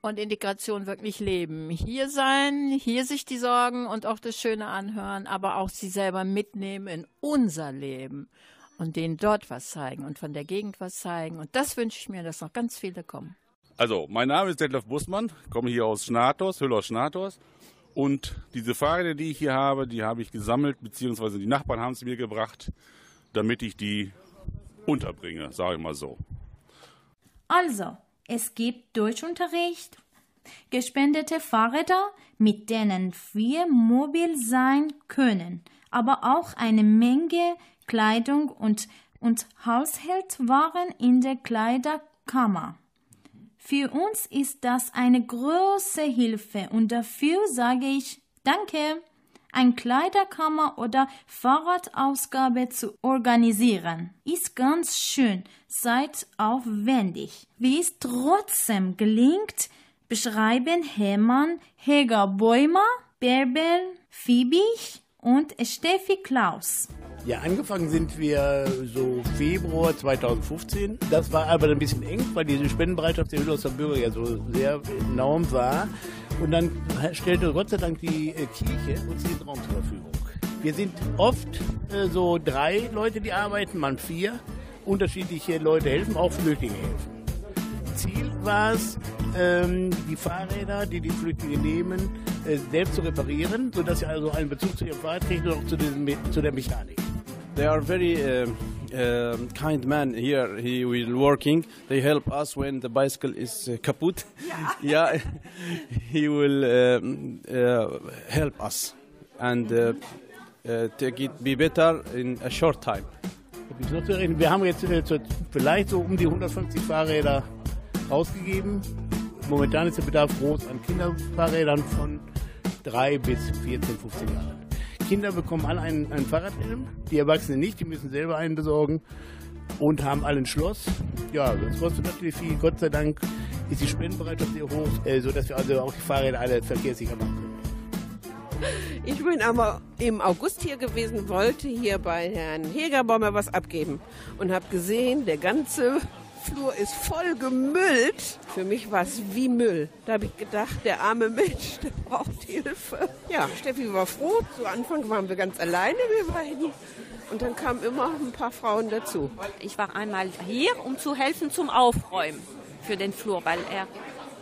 Und 0.01 0.19
Integration 0.21 0.87
wirklich 0.87 1.19
leben. 1.19 1.71
Hier 1.71 2.09
sein, 2.09 2.71
hier 2.71 3.05
sich 3.05 3.25
die 3.25 3.39
Sorgen 3.39 3.87
und 3.87 4.07
auch 4.07 4.21
das 4.21 4.37
Schöne 4.37 4.67
anhören, 4.67 5.27
aber 5.27 5.57
auch 5.57 5.69
sie 5.69 5.89
selber 5.89 6.23
mitnehmen 6.23 6.87
in 6.87 7.07
unser 7.19 7.73
Leben 7.73 8.29
und 8.79 8.95
denen 8.95 9.17
dort 9.17 9.51
was 9.51 9.71
zeigen 9.71 10.05
und 10.05 10.19
von 10.21 10.33
der 10.33 10.45
Gegend 10.45 10.81
was 10.81 11.01
zeigen. 11.01 11.41
Und 11.41 11.49
das 11.57 11.77
wünsche 11.77 11.99
ich 11.99 12.09
mir, 12.09 12.23
dass 12.23 12.41
noch 12.41 12.53
ganz 12.53 12.79
viele 12.79 13.03
kommen. 13.03 13.35
Also, 13.77 14.07
mein 14.09 14.29
Name 14.29 14.51
ist 14.51 14.61
Detlef 14.61 14.85
Bussmann, 14.85 15.33
komme 15.51 15.71
hier 15.71 15.85
aus 15.87 16.05
Schnathos, 16.05 16.61
Hüller 16.61 16.83
Schnathos. 16.83 17.41
Und 17.95 18.37
diese 18.55 18.77
Fahrräder, 18.77 19.15
die 19.15 19.33
ich 19.33 19.39
hier 19.39 19.55
habe, 19.55 19.89
die 19.89 20.05
habe 20.05 20.23
ich 20.23 20.31
gesammelt, 20.31 20.79
beziehungsweise 20.81 21.41
die 21.41 21.47
Nachbarn 21.47 21.81
haben 21.81 21.93
es 21.93 22.05
mir 22.05 22.17
gebracht, 22.17 22.73
damit 23.33 23.63
ich 23.63 23.77
die 23.77 24.13
unterbringe, 24.89 25.53
sage 25.53 25.77
ich 25.77 25.83
mal 25.83 25.95
so. 25.95 26.19
Also, 27.47 27.97
es 28.27 28.55
gibt 28.55 28.97
Deutschunterricht, 28.97 29.99
gespendete 30.71 31.41
Fahrräder, 31.41 32.11
mit 32.39 32.71
denen 32.71 33.15
wir 33.33 33.67
mobil 33.67 34.37
sein 34.37 34.93
können, 35.09 35.63
aber 35.91 36.21
auch 36.23 36.55
eine 36.55 36.85
Menge 36.85 37.57
Kleidung 37.87 38.49
und, 38.49 38.89
und 39.21 39.47
Haushaltswaren 39.65 40.91
in 40.99 41.21
der 41.21 41.37
Kleiderkammer. 41.37 42.77
Für 43.57 43.91
uns 43.91 44.27
ist 44.27 44.65
das 44.65 44.93
eine 44.95 45.25
große 45.25 46.03
Hilfe 46.03 46.69
und 46.71 46.89
dafür 46.89 47.39
sage 47.49 47.87
ich 47.87 48.23
Danke. 48.45 49.03
Ein 49.53 49.77
Kleiderkammer 49.77 50.79
oder 50.79 51.09
Fahrradausgabe 51.27 52.69
zu 52.69 52.95
organisieren 53.03 54.11
ist 54.25 54.55
ganz 54.55 54.99
schön 54.99 55.45
zeitaufwendig. 55.69 57.47
Wie 57.57 57.81
es 57.81 57.99
trotzdem 57.99 58.97
gelingt, 58.97 59.71
beschreiben 60.09 60.83
Hermann 60.83 61.61
Heger 61.77 62.27
Bäumer, 62.27 62.85
Bärbel 63.21 63.97
Fiebig 64.11 65.03
und 65.17 65.55
Steffi 65.63 66.17
Klaus. 66.23 66.89
Ja, 67.27 67.41
angefangen 67.41 67.91
sind 67.91 68.19
wir 68.19 68.67
so 68.95 69.23
Februar 69.37 69.97
2015. 69.97 70.99
Das 71.11 71.33
war 71.33 71.47
aber 71.47 71.69
ein 71.69 71.79
bisschen 71.79 72.03
eng, 72.03 72.25
weil 72.35 72.45
diese 72.45 72.69
Spendenbereitschaft 72.69 73.33
der 73.33 73.41
Hüllhauser 73.41 73.71
Bürger 73.71 73.99
ja 73.99 74.11
so 74.11 74.25
sehr 74.53 74.81
enorm 75.11 75.51
war. 75.51 75.89
Und 76.41 76.53
dann 76.53 76.71
stellte 77.13 77.53
Gott 77.53 77.71
sei 77.71 77.77
Dank 77.77 78.01
die 78.01 78.31
äh, 78.31 78.47
Kirche 78.47 79.01
uns 79.09 79.23
diesen 79.25 79.43
Raum 79.43 79.59
zur 79.63 79.83
Verfügung. 79.83 80.13
Wir 80.63 80.75
sind 80.75 80.93
oft 81.17 81.49
äh, 81.93 82.09
so 82.13 82.39
drei 82.39 82.91
Leute, 82.93 83.21
die 83.21 83.33
arbeiten, 83.33 83.79
man 83.79 83.99
vier. 83.99 84.39
Unterschiedliche 84.85 85.59
Leute 85.59 85.91
helfen, 85.91 86.17
auch 86.17 86.33
Flüchtlinge 86.33 86.75
helfen. 86.75 87.19
Ziel 87.95 88.31
war 88.43 88.73
es, 88.73 88.99
ähm, 89.37 89.91
die 90.09 90.17
Fahrräder, 90.17 90.87
die 90.87 91.01
die 91.01 91.11
Flüchtlinge 91.11 91.59
nehmen, 91.59 92.11
äh, 92.47 92.57
selbst 92.71 92.95
zu 92.95 93.03
reparieren, 93.03 93.73
sodass 93.73 94.01
sie 94.01 94.07
also 94.07 94.31
einen 94.31 94.49
Bezug 94.49 94.79
zu 94.79 94.87
ihrem 94.87 94.99
Fahrrad 94.99 95.27
kriegen 95.27 95.47
und 95.49 95.53
auch 95.53 95.67
zu, 95.67 95.77
diesem, 95.77 96.07
zu 96.31 96.41
der 96.41 96.53
Mechanik. 96.53 96.99
They 97.57 97.67
are 97.67 97.83
very 97.83 98.17
uh, 98.17 98.47
uh, 98.95 99.37
kind 99.55 99.87
man 99.87 100.15
here. 100.15 100.57
He 100.59 100.85
will 100.85 101.17
working. 101.17 101.67
They 101.89 102.01
help 102.01 102.31
us 102.31 102.57
when 102.57 102.81
the 102.81 102.89
bicycle 102.89 103.35
is 103.37 103.69
uh, 103.69 103.77
kaput. 103.83 104.25
Yeah, 104.83 105.19
he 106.11 106.29
will 106.29 106.65
um, 106.65 107.41
uh, 107.51 107.99
help 108.29 108.61
us 108.63 108.95
and 109.41 109.73
uh, 109.73 109.93
uh, 110.69 110.89
take 110.99 111.21
it 111.21 111.43
be 111.43 111.55
better 111.55 112.03
in 112.15 112.39
a 112.43 112.51
short 112.51 112.81
time. 112.81 113.05
Wir 113.79 114.51
haben 114.51 114.65
jetzt 114.65 114.85
vielleicht 115.51 115.91
so 115.91 116.01
um 116.01 116.17
die 116.17 116.27
150 116.27 116.81
Fahrräder 116.81 117.43
ausgegeben. 118.11 118.81
Momentan 119.49 119.87
ist 119.87 119.99
der 119.99 120.03
Bedarf 120.03 120.31
groß 120.41 120.67
an 120.69 120.81
Kinderfahrrädern 120.83 121.79
von 121.79 122.21
3 122.85 123.19
bis 123.19 123.39
14, 123.65 123.99
15 123.99 124.29
Jahren. 124.29 124.58
Kinder 125.09 125.33
bekommen 125.33 125.65
alle 125.65 125.81
einen, 125.81 126.13
einen 126.13 126.27
Fahrradhelm, 126.27 126.87
die 127.11 127.19
Erwachsenen 127.19 127.61
nicht, 127.61 127.81
die 127.81 127.87
müssen 127.87 128.11
selber 128.11 128.37
einen 128.37 128.55
besorgen 128.55 129.01
und 129.79 130.05
haben 130.05 130.23
alle 130.23 130.37
ein 130.37 130.45
Schloss. 130.45 130.85
Ja, 131.33 131.55
das 131.55 131.81
kostet 131.81 132.05
natürlich 132.05 132.35
viel. 132.35 132.55
Gott 132.61 132.79
sei 132.79 132.91
Dank 132.91 133.19
ist 133.71 133.81
die 133.81 133.87
Spendenbereitschaft 133.87 134.53
sehr 134.53 134.65
hoch, 134.65 135.07
äh, 135.07 135.19
sodass 135.21 135.49
wir 135.49 135.57
also 135.57 135.81
auch 135.81 135.95
die 135.95 136.01
Fahrräder 136.01 136.39
alle 136.39 136.63
verkehrssicher 136.63 137.17
machen 137.17 137.37
können. 137.37 137.49
Ich 139.07 139.25
bin 139.25 139.41
aber 139.41 139.81
im 139.99 140.21
August 140.21 140.63
hier 140.63 140.77
gewesen, 140.77 141.27
wollte 141.31 141.69
hier 141.69 141.99
bei 141.99 142.29
Herrn 142.29 142.65
Hegerbaumer 142.65 143.33
was 143.33 143.53
abgeben 143.55 144.01
und 144.37 144.53
habe 144.53 144.67
gesehen, 144.71 145.25
der 145.25 145.39
ganze 145.39 146.01
Flur 146.49 146.75
ist 146.75 146.93
voll 146.95 147.35
gemüllt. 147.37 148.39
Für 148.55 148.65
mich 148.65 148.91
war 148.91 149.03
es 149.03 149.21
wie 149.33 149.49
Müll. 149.49 149.89
Da 150.07 150.15
habe 150.15 150.27
ich 150.27 150.37
gedacht, 150.37 150.85
der 150.85 151.01
arme 151.01 151.29
Mensch, 151.29 151.79
der 151.83 151.91
braucht 152.09 152.43
Hilfe. 152.47 153.09
Ja, 153.29 153.49
Steffi 153.59 153.93
war 153.93 154.07
froh. 154.07 154.41
Zu 154.57 154.67
Anfang 154.67 155.09
waren 155.09 155.29
wir 155.29 155.37
ganz 155.37 155.61
alleine, 155.61 155.99
wir 155.99 156.33
beiden. 156.33 156.73
Und 157.31 157.43
dann 157.43 157.55
kamen 157.55 157.83
immer 157.83 158.07
ein 158.07 158.33
paar 158.33 158.51
Frauen 158.51 158.89
dazu. 158.89 159.31
Ich 159.61 159.77
war 159.77 159.95
einmal 159.95 160.31
hier, 160.47 160.71
um 160.85 160.99
zu 160.99 161.15
helfen 161.15 161.51
zum 161.51 161.69
Aufräumen 161.69 162.43
für 162.83 162.97
den 162.97 163.13
Flur, 163.13 163.45
weil 163.45 163.59
er 163.71 163.87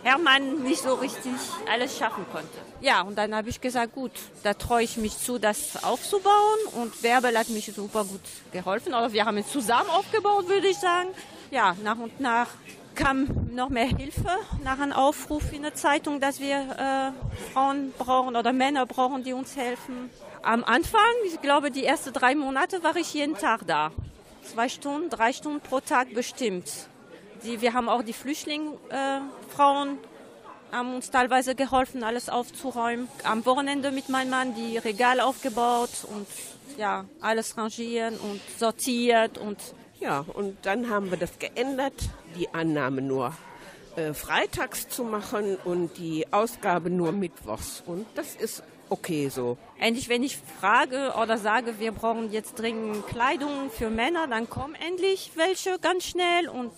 Hermann 0.05 0.62
nicht 0.62 0.83
so 0.83 0.95
richtig 0.95 1.33
alles 1.69 1.99
schaffen 1.99 2.25
konnte. 2.31 2.47
Ja, 2.81 3.03
und 3.03 3.19
dann 3.19 3.35
habe 3.35 3.49
ich 3.49 3.61
gesagt, 3.61 3.92
gut, 3.92 4.12
da 4.45 4.55
traue 4.55 4.83
ich 4.83 4.97
mich 4.97 5.19
zu, 5.19 5.38
das 5.38 5.83
aufzubauen. 5.83 6.59
Und 6.77 7.03
Bärbel 7.03 7.37
hat 7.37 7.49
mich 7.49 7.73
super 7.75 8.05
gut 8.05 8.21
geholfen. 8.53 8.95
Oder 8.95 9.12
wir 9.12 9.25
haben 9.25 9.38
es 9.38 9.49
zusammen 9.49 9.90
aufgebaut, 9.90 10.49
würde 10.49 10.69
ich 10.69 10.77
sagen. 10.77 11.09
Ja, 11.51 11.77
nach 11.83 11.99
und 11.99 12.21
nach 12.21 12.49
kam 12.95 13.51
noch 13.53 13.69
mehr 13.69 13.87
Hilfe 13.87 14.31
nach 14.65 14.81
einem 14.81 14.93
Aufruf 14.93 15.53
in 15.53 15.63
der 15.63 15.75
Zeitung, 15.75 16.21
dass 16.21 16.41
wir 16.41 16.57
äh, 16.57 17.53
Frauen 17.53 17.93
brauchen 17.97 18.37
oder 18.37 18.53
Männer 18.53 18.87
brauchen, 18.87 19.23
die 19.23 19.33
uns 19.33 19.55
helfen. 19.57 20.11
Am 20.43 20.65
Anfang, 20.65 21.01
ich 21.27 21.41
glaube, 21.41 21.71
die 21.71 21.85
ersten 21.85 22.13
drei 22.13 22.35
Monate 22.35 22.83
war 22.83 22.97
ich 22.97 23.13
jeden 23.15 23.37
Tag 23.37 23.67
da. 23.67 23.93
Zwei 24.43 24.69
Stunden, 24.69 25.11
drei 25.11 25.33
Stunden 25.33 25.61
pro 25.61 25.81
Tag 25.81 26.15
bestimmt. 26.15 26.89
Die, 27.45 27.61
wir 27.61 27.75
haben 27.75 27.89
auch 27.89 28.03
die 28.03 28.13
Flüchtlingsfrauen 28.13 29.89
äh, 29.95 30.73
haben 30.73 30.95
uns 30.95 31.11
teilweise 31.11 31.55
geholfen, 31.55 32.03
alles 32.03 32.29
aufzuräumen. 32.29 33.09
Am 33.25 33.47
Wochenende 33.47 33.93
mit 33.93 34.09
meinem 34.09 34.31
Mann 34.31 34.55
die 34.55 34.79
Regale 34.79 35.25
aufgebaut 35.25 35.91
und 36.13 36.27
ja, 36.77 37.05
alles 37.21 37.57
rangieren 37.57 38.17
und 38.19 38.41
sortiert 38.59 39.39
und 39.39 39.59
Ja, 40.07 40.25
und 40.35 40.57
dann 40.62 40.88
haben 40.88 41.11
wir 41.11 41.19
das 41.19 41.40
geändert, 41.40 41.92
die 42.38 42.49
Annahme 42.55 43.03
nur 43.03 43.33
äh, 43.97 44.14
freitags 44.14 44.88
zu 44.88 45.03
machen 45.03 45.57
und 45.64 45.99
die 45.99 46.33
Ausgabe 46.33 46.90
nur 46.90 47.11
mittwochs. 47.11 47.83
Und 47.85 48.07
das 48.14 48.37
ist 48.37 48.62
okay 48.88 49.29
so. 49.31 49.59
Endlich, 49.81 50.09
wenn 50.09 50.23
ich 50.23 50.38
frage 50.61 51.12
oder 51.21 51.38
sage, 51.38 51.81
wir 51.81 51.90
brauchen 51.90 52.31
jetzt 52.31 52.55
dringend 52.55 53.05
Kleidung 53.09 53.69
für 53.69 53.90
Männer, 53.90 54.29
dann 54.29 54.49
kommen 54.49 54.77
endlich 54.77 55.33
welche 55.35 55.77
ganz 55.81 56.05
schnell. 56.05 56.49
Und 56.51 56.71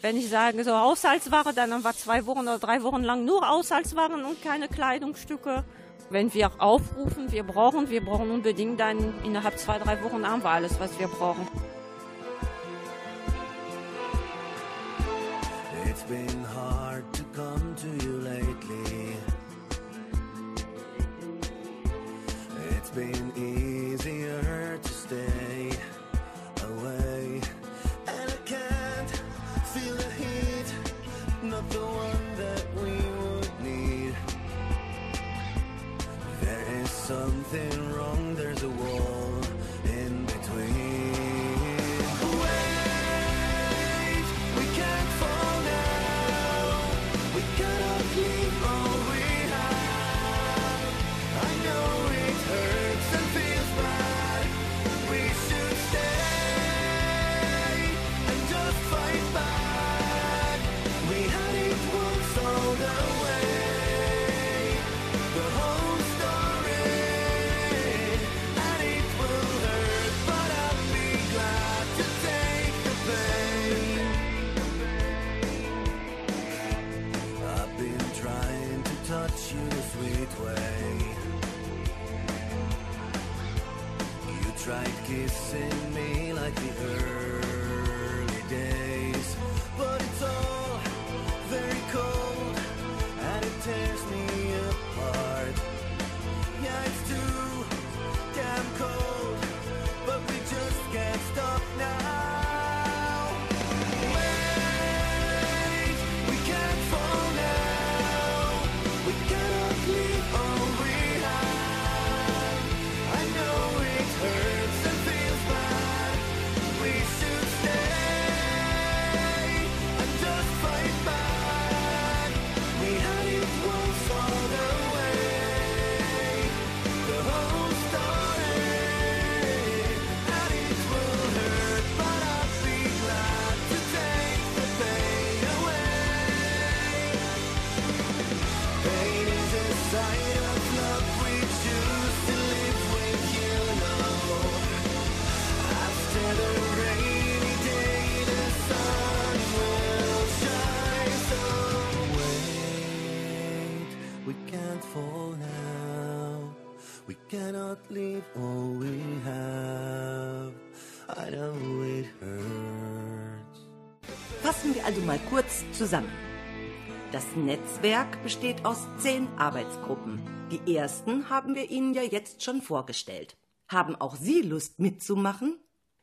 wenn 0.00 0.16
ich 0.16 0.28
sage, 0.28 0.62
so 0.62 0.70
Haushaltsware, 0.72 1.52
dann 1.52 1.82
war 1.82 1.94
zwei 1.94 2.26
Wochen 2.26 2.42
oder 2.42 2.60
drei 2.60 2.84
Wochen 2.84 3.02
lang 3.02 3.24
nur 3.24 3.48
Haushaltswaren 3.48 4.24
und 4.24 4.40
keine 4.40 4.68
Kleidungsstücke. 4.68 5.64
Wenn 6.10 6.32
wir 6.32 6.52
aufrufen, 6.62 7.32
wir 7.32 7.42
brauchen, 7.42 7.90
wir 7.90 8.04
brauchen 8.04 8.30
unbedingt, 8.30 8.78
dann 8.78 9.14
innerhalb 9.24 9.58
zwei, 9.58 9.80
drei 9.80 10.00
Wochen 10.04 10.24
haben 10.24 10.44
wir 10.44 10.50
alles, 10.50 10.78
was 10.78 10.96
wir 11.00 11.08
brauchen. 11.08 11.48
It's 15.98 16.04
been 16.04 16.44
hard 16.44 17.10
to 17.14 17.22
come 17.32 17.74
to 17.74 18.04
you 18.04 18.18
lately. 18.18 19.16
It's 22.68 22.90
been 22.90 23.32
easier 23.34 23.55
cannot 157.76 157.90
leave 157.90 158.24
all 158.36 158.78
we 158.78 159.00
have. 159.24 160.52
I 161.08 161.30
know 161.30 161.82
it 161.82 162.06
hurts. 162.20 163.60
Fassen 164.42 164.74
wir 164.74 164.84
also 164.84 165.00
mal 165.02 165.18
kurz 165.30 165.64
zusammen. 165.72 166.10
Das 167.12 167.24
Netzwerk 167.36 168.22
besteht 168.22 168.64
aus 168.64 168.86
zehn 168.98 169.28
Arbeitsgruppen. 169.38 170.20
Die 170.50 170.76
ersten 170.76 171.28
haben 171.30 171.54
wir 171.54 171.70
Ihnen 171.70 171.94
ja 171.94 172.02
jetzt 172.02 172.42
schon 172.42 172.62
vorgestellt. 172.62 173.36
Haben 173.68 173.96
auch 173.96 174.16
Sie 174.16 174.42
Lust 174.42 174.78
mitzumachen? 174.78 175.58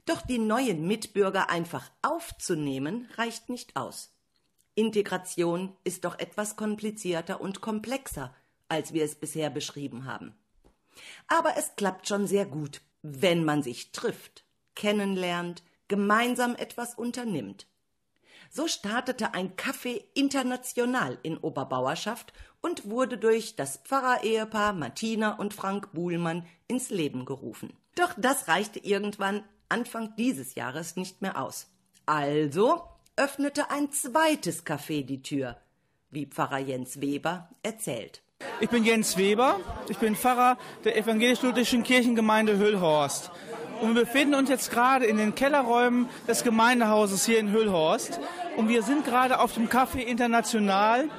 Doch 0.06 0.22
die 0.22 0.40
neuen 0.40 0.86
Mitbürger 0.86 1.50
einfach 1.50 1.90
aufzunehmen, 2.02 3.08
reicht 3.16 3.50
nicht 3.50 3.76
aus. 3.76 4.14
Integration 4.76 5.78
ist 5.84 6.04
doch 6.04 6.20
etwas 6.20 6.56
komplizierter 6.56 7.40
und 7.40 7.62
komplexer, 7.62 8.34
als 8.68 8.92
wir 8.92 9.04
es 9.04 9.16
bisher 9.16 9.50
beschrieben 9.50 10.06
haben. 10.06 10.36
Aber 11.28 11.58
es 11.58 11.76
klappt 11.76 12.08
schon 12.08 12.28
sehr 12.28 12.46
gut, 12.46 12.82
wenn 13.02 13.44
man 13.44 13.64
sich 13.64 13.92
trifft, 13.92 14.46
kennenlernt, 14.76 15.64
gemeinsam 15.88 16.56
etwas 16.56 16.96
unternimmt. 16.96 17.68
So 18.50 18.68
startete 18.68 19.34
ein 19.34 19.56
Café 19.56 20.04
international 20.14 21.18
in 21.24 21.38
Oberbauerschaft 21.38 22.34
und 22.62 22.90
wurde 22.90 23.18
durch 23.18 23.56
das 23.56 23.78
Pfarrerehepaar 23.78 24.74
Martina 24.74 25.34
und 25.34 25.54
Frank 25.54 25.92
Buhlmann 25.94 26.48
ins 26.68 26.90
Leben 26.90 27.26
gerufen. 27.26 27.74
Doch 27.96 28.14
das 28.18 28.48
reichte 28.48 28.80
irgendwann 28.80 29.44
Anfang 29.70 30.16
dieses 30.16 30.56
Jahres 30.56 30.96
nicht 30.96 31.22
mehr 31.22 31.42
aus. 31.42 31.68
Also 32.06 32.84
öffnete 33.16 33.70
ein 33.70 33.92
zweites 33.92 34.66
Café 34.66 35.06
die 35.06 35.22
Tür, 35.22 35.58
wie 36.10 36.26
Pfarrer 36.26 36.60
Jens 36.60 37.02
Weber 37.02 37.50
erzählt. 37.62 38.23
Ich 38.60 38.70
bin 38.70 38.84
Jens 38.84 39.18
Weber, 39.18 39.60
ich 39.90 39.98
bin 39.98 40.16
Pfarrer 40.16 40.58
der 40.84 40.98
evangelisch-lutherischen 40.98 41.84
Kirchengemeinde 41.84 42.58
Hüllhorst. 42.58 43.32
Und 43.82 43.96
wir 43.96 44.06
befinden 44.06 44.36
uns 44.36 44.50
jetzt 44.50 44.72
gerade 44.72 45.06
in 45.06 45.18
den 45.18 45.36
Kellerräumen 45.36 46.08
des 46.28 46.44
Gemeindehauses 46.44 47.26
hier 47.26 47.40
in 47.40 47.52
Hüllhorst. 47.52 48.20
Und 48.56 48.70
wir 48.70 48.84
sind 48.84 49.04
gerade 49.04 49.40
auf 49.40 49.54
dem 49.54 49.68
Café 49.68 49.98
International. 49.98 51.10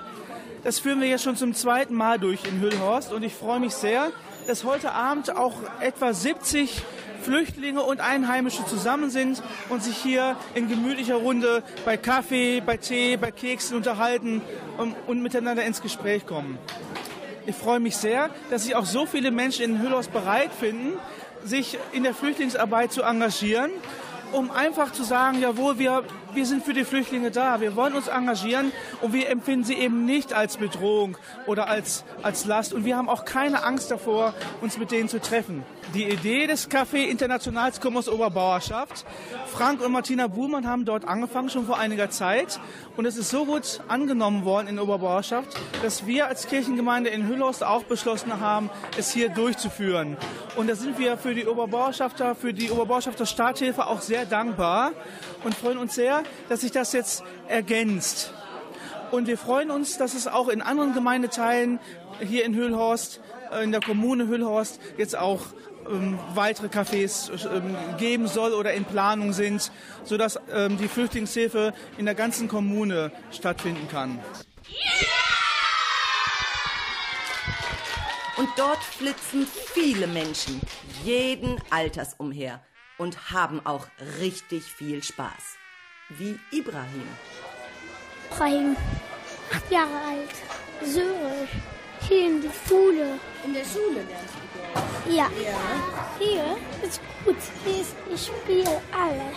Das 0.63 0.79
führen 0.79 1.01
wir 1.01 1.09
jetzt 1.09 1.25
schon 1.25 1.37
zum 1.37 1.53
zweiten 1.53 1.95
Mal 1.95 2.19
durch 2.19 2.41
in 2.47 2.61
Hüllhorst. 2.61 3.13
Und 3.13 3.23
ich 3.23 3.35
freue 3.35 3.61
mich 3.61 3.75
sehr, 3.75 4.13
dass 4.47 4.65
heute 4.65 4.93
Abend 4.93 5.37
auch 5.37 5.55
etwa 5.81 6.15
70 6.15 6.83
Flüchtlinge 7.21 7.83
und 7.83 8.01
Einheimische 8.01 8.65
zusammen 8.67 9.11
sind 9.11 9.43
und 9.71 9.83
sich 9.83 9.97
hier 9.97 10.37
in 10.55 10.69
gemütlicher 10.69 11.17
Runde 11.17 11.63
bei 11.85 11.97
Kaffee, 11.97 12.61
bei 12.61 12.77
Tee, 12.77 13.17
bei 13.17 13.31
Keksen 13.31 13.77
unterhalten 13.77 14.43
und 15.07 15.23
miteinander 15.23 15.65
ins 15.65 15.81
Gespräch 15.81 16.27
kommen. 16.27 16.59
Ich 17.47 17.57
freue 17.57 17.79
mich 17.79 17.97
sehr, 17.97 18.31
dass 18.49 18.65
sich 18.65 18.75
auch 18.75 18.87
so 18.87 19.05
viele 19.05 19.31
Menschen 19.31 19.65
in 19.65 19.83
Hüllhorst 19.83 20.13
bereit 20.13 20.51
finden, 20.59 20.95
sich 21.45 21.79
in 21.93 22.03
der 22.03 22.15
Flüchtlingsarbeit 22.15 22.91
zu 22.91 23.03
engagieren, 23.03 23.71
um 24.33 24.51
einfach 24.51 24.93
zu 24.93 25.05
sagen, 25.05 25.41
jawohl, 25.43 25.79
wir 25.79 26.05
wir 26.35 26.47
sind 26.47 26.65
für 26.65 26.73
die 26.73 26.85
Flüchtlinge 26.85 27.31
da. 27.31 27.61
Wir 27.61 27.77
wollen 27.77 27.95
uns 27.95 28.09
engagieren 28.09 28.73
und 29.01 29.13
wir 29.13 29.29
empfinden 29.29 29.65
sie 29.65 29.75
eben 29.75 30.05
nicht 30.05 30.33
als 30.33 30.57
Bedrohung 30.57 31.17
oder 31.47 31.69
als, 31.69 32.05
als 32.23 32.45
Last. 32.45 32.75
Und 32.75 32.85
wir 32.85 32.97
haben 32.97 33.09
auch 33.09 33.25
keine 33.25 33.65
Angst 33.65 33.91
davor, 33.91 34.35
uns 34.61 34.79
mit 34.79 34.91
denen 34.91 35.09
zu 35.09 35.21
treffen. 35.21 35.65
Die 35.95 36.05
Idee 36.05 36.49
des 36.49 36.69
Café 36.69 37.05
Internationals 37.05 37.81
kommt 37.81 37.97
aus 37.97 38.09
Oberbauerschaft. 38.09 39.05
Frank 39.47 39.81
und 39.81 39.93
Martina 39.93 40.27
Buhmann 40.27 40.67
haben 40.67 40.85
dort 40.85 41.07
angefangen, 41.07 41.51
schon 41.51 41.67
vor 41.67 41.79
einiger 41.79 42.11
Zeit. 42.11 42.59
Und 42.97 43.07
es 43.07 43.17
ist 43.17 43.31
so 43.31 43.45
gut 43.45 43.81
angenommen 43.87 44.45
worden 44.45 44.67
in 44.67 44.81
Oberbauerschaft, 44.81 45.57
dass 45.83 46.05
wir 46.05 46.27
als 46.27 46.49
Kirchengemeinde 46.49 47.11
in 47.11 47.29
Hüllhorst 47.29 47.63
auch 47.63 47.85
beschlossen 47.85 48.41
haben, 48.41 48.71
es 48.99 49.13
hier 49.13 49.29
durchzuführen. 49.29 50.17
Und 50.57 50.69
da 50.69 50.75
sind 50.75 50.99
wir 50.99 51.17
für 51.17 51.35
die 51.35 51.47
Oberbauerschafter, 51.47 52.35
für 52.35 52.53
die 52.53 52.73
Oberbauerschafter 52.73 53.27
Starthilfe 53.27 53.87
auch 53.87 54.01
sehr 54.01 54.25
dankbar 54.25 54.93
und 55.45 55.55
freuen 55.55 55.79
uns 55.79 55.95
sehr, 55.95 56.24
dass 56.49 56.63
sich 56.63 56.73
das 56.73 56.93
jetzt 56.93 57.23
ergänzt. 57.49 58.33
Und 59.11 59.27
wir 59.27 59.39
freuen 59.39 59.71
uns, 59.71 59.99
dass 59.99 60.15
es 60.15 60.27
auch 60.27 60.49
in 60.49 60.63
anderen 60.63 60.93
Gemeindeteilen 60.93 61.79
hier 62.21 62.45
in 62.45 62.55
Hüllhorst, 62.55 63.21
äh, 63.53 63.63
in 63.63 63.73
der 63.73 63.81
Kommune 63.81 64.29
Hüllhorst, 64.29 64.81
jetzt 64.97 65.17
auch 65.17 65.41
ähm, 65.89 66.19
weitere 66.35 66.69
Cafés 66.69 67.31
ähm, 67.47 67.77
geben 67.99 68.27
soll 68.27 68.53
oder 68.53 68.73
in 68.73 68.85
Planung 68.85 69.33
sind, 69.33 69.71
sodass 70.05 70.39
ähm, 70.53 70.79
die 70.79 70.89
Flüchtlingshilfe 70.89 71.73
in 71.99 72.07
der 72.07 72.15
ganzen 72.15 72.49
Kommune 72.49 73.13
stattfinden 73.31 73.89
kann. 73.89 74.19
Und 78.37 78.49
dort 78.57 78.83
flitzen 78.83 79.47
viele 79.73 80.07
Menschen, 80.07 80.61
jeden 81.05 81.61
Alters 81.71 82.15
umher 82.19 82.61
und 82.99 83.31
haben 83.31 83.65
auch 83.65 83.87
richtig 84.21 84.65
viel 84.65 85.03
Spaß. 85.03 85.57
Wie 86.11 86.39
Ibrahim. 86.51 87.09
Ibrahim, 88.31 88.77
acht 89.51 89.71
Jahre 89.71 89.97
alt. 90.07 90.35
Söre, 90.85 91.49
hier 92.07 92.27
in 92.27 92.43
der 92.43 92.51
Schule. 92.69 93.19
In 93.45 93.55
der 93.55 93.65
Schule 93.65 94.03
lernst 94.03 94.35
du 94.35 95.07
Geld? 95.07 95.17
Ja. 95.17 95.31
ja. 95.43 95.59
Hier 96.19 96.57
ist 96.83 97.01
gut. 97.25 97.37
Hier 97.65 97.81
ist, 97.81 97.97
ich 98.13 98.27
spiele 98.27 98.83
alle. 98.93 99.33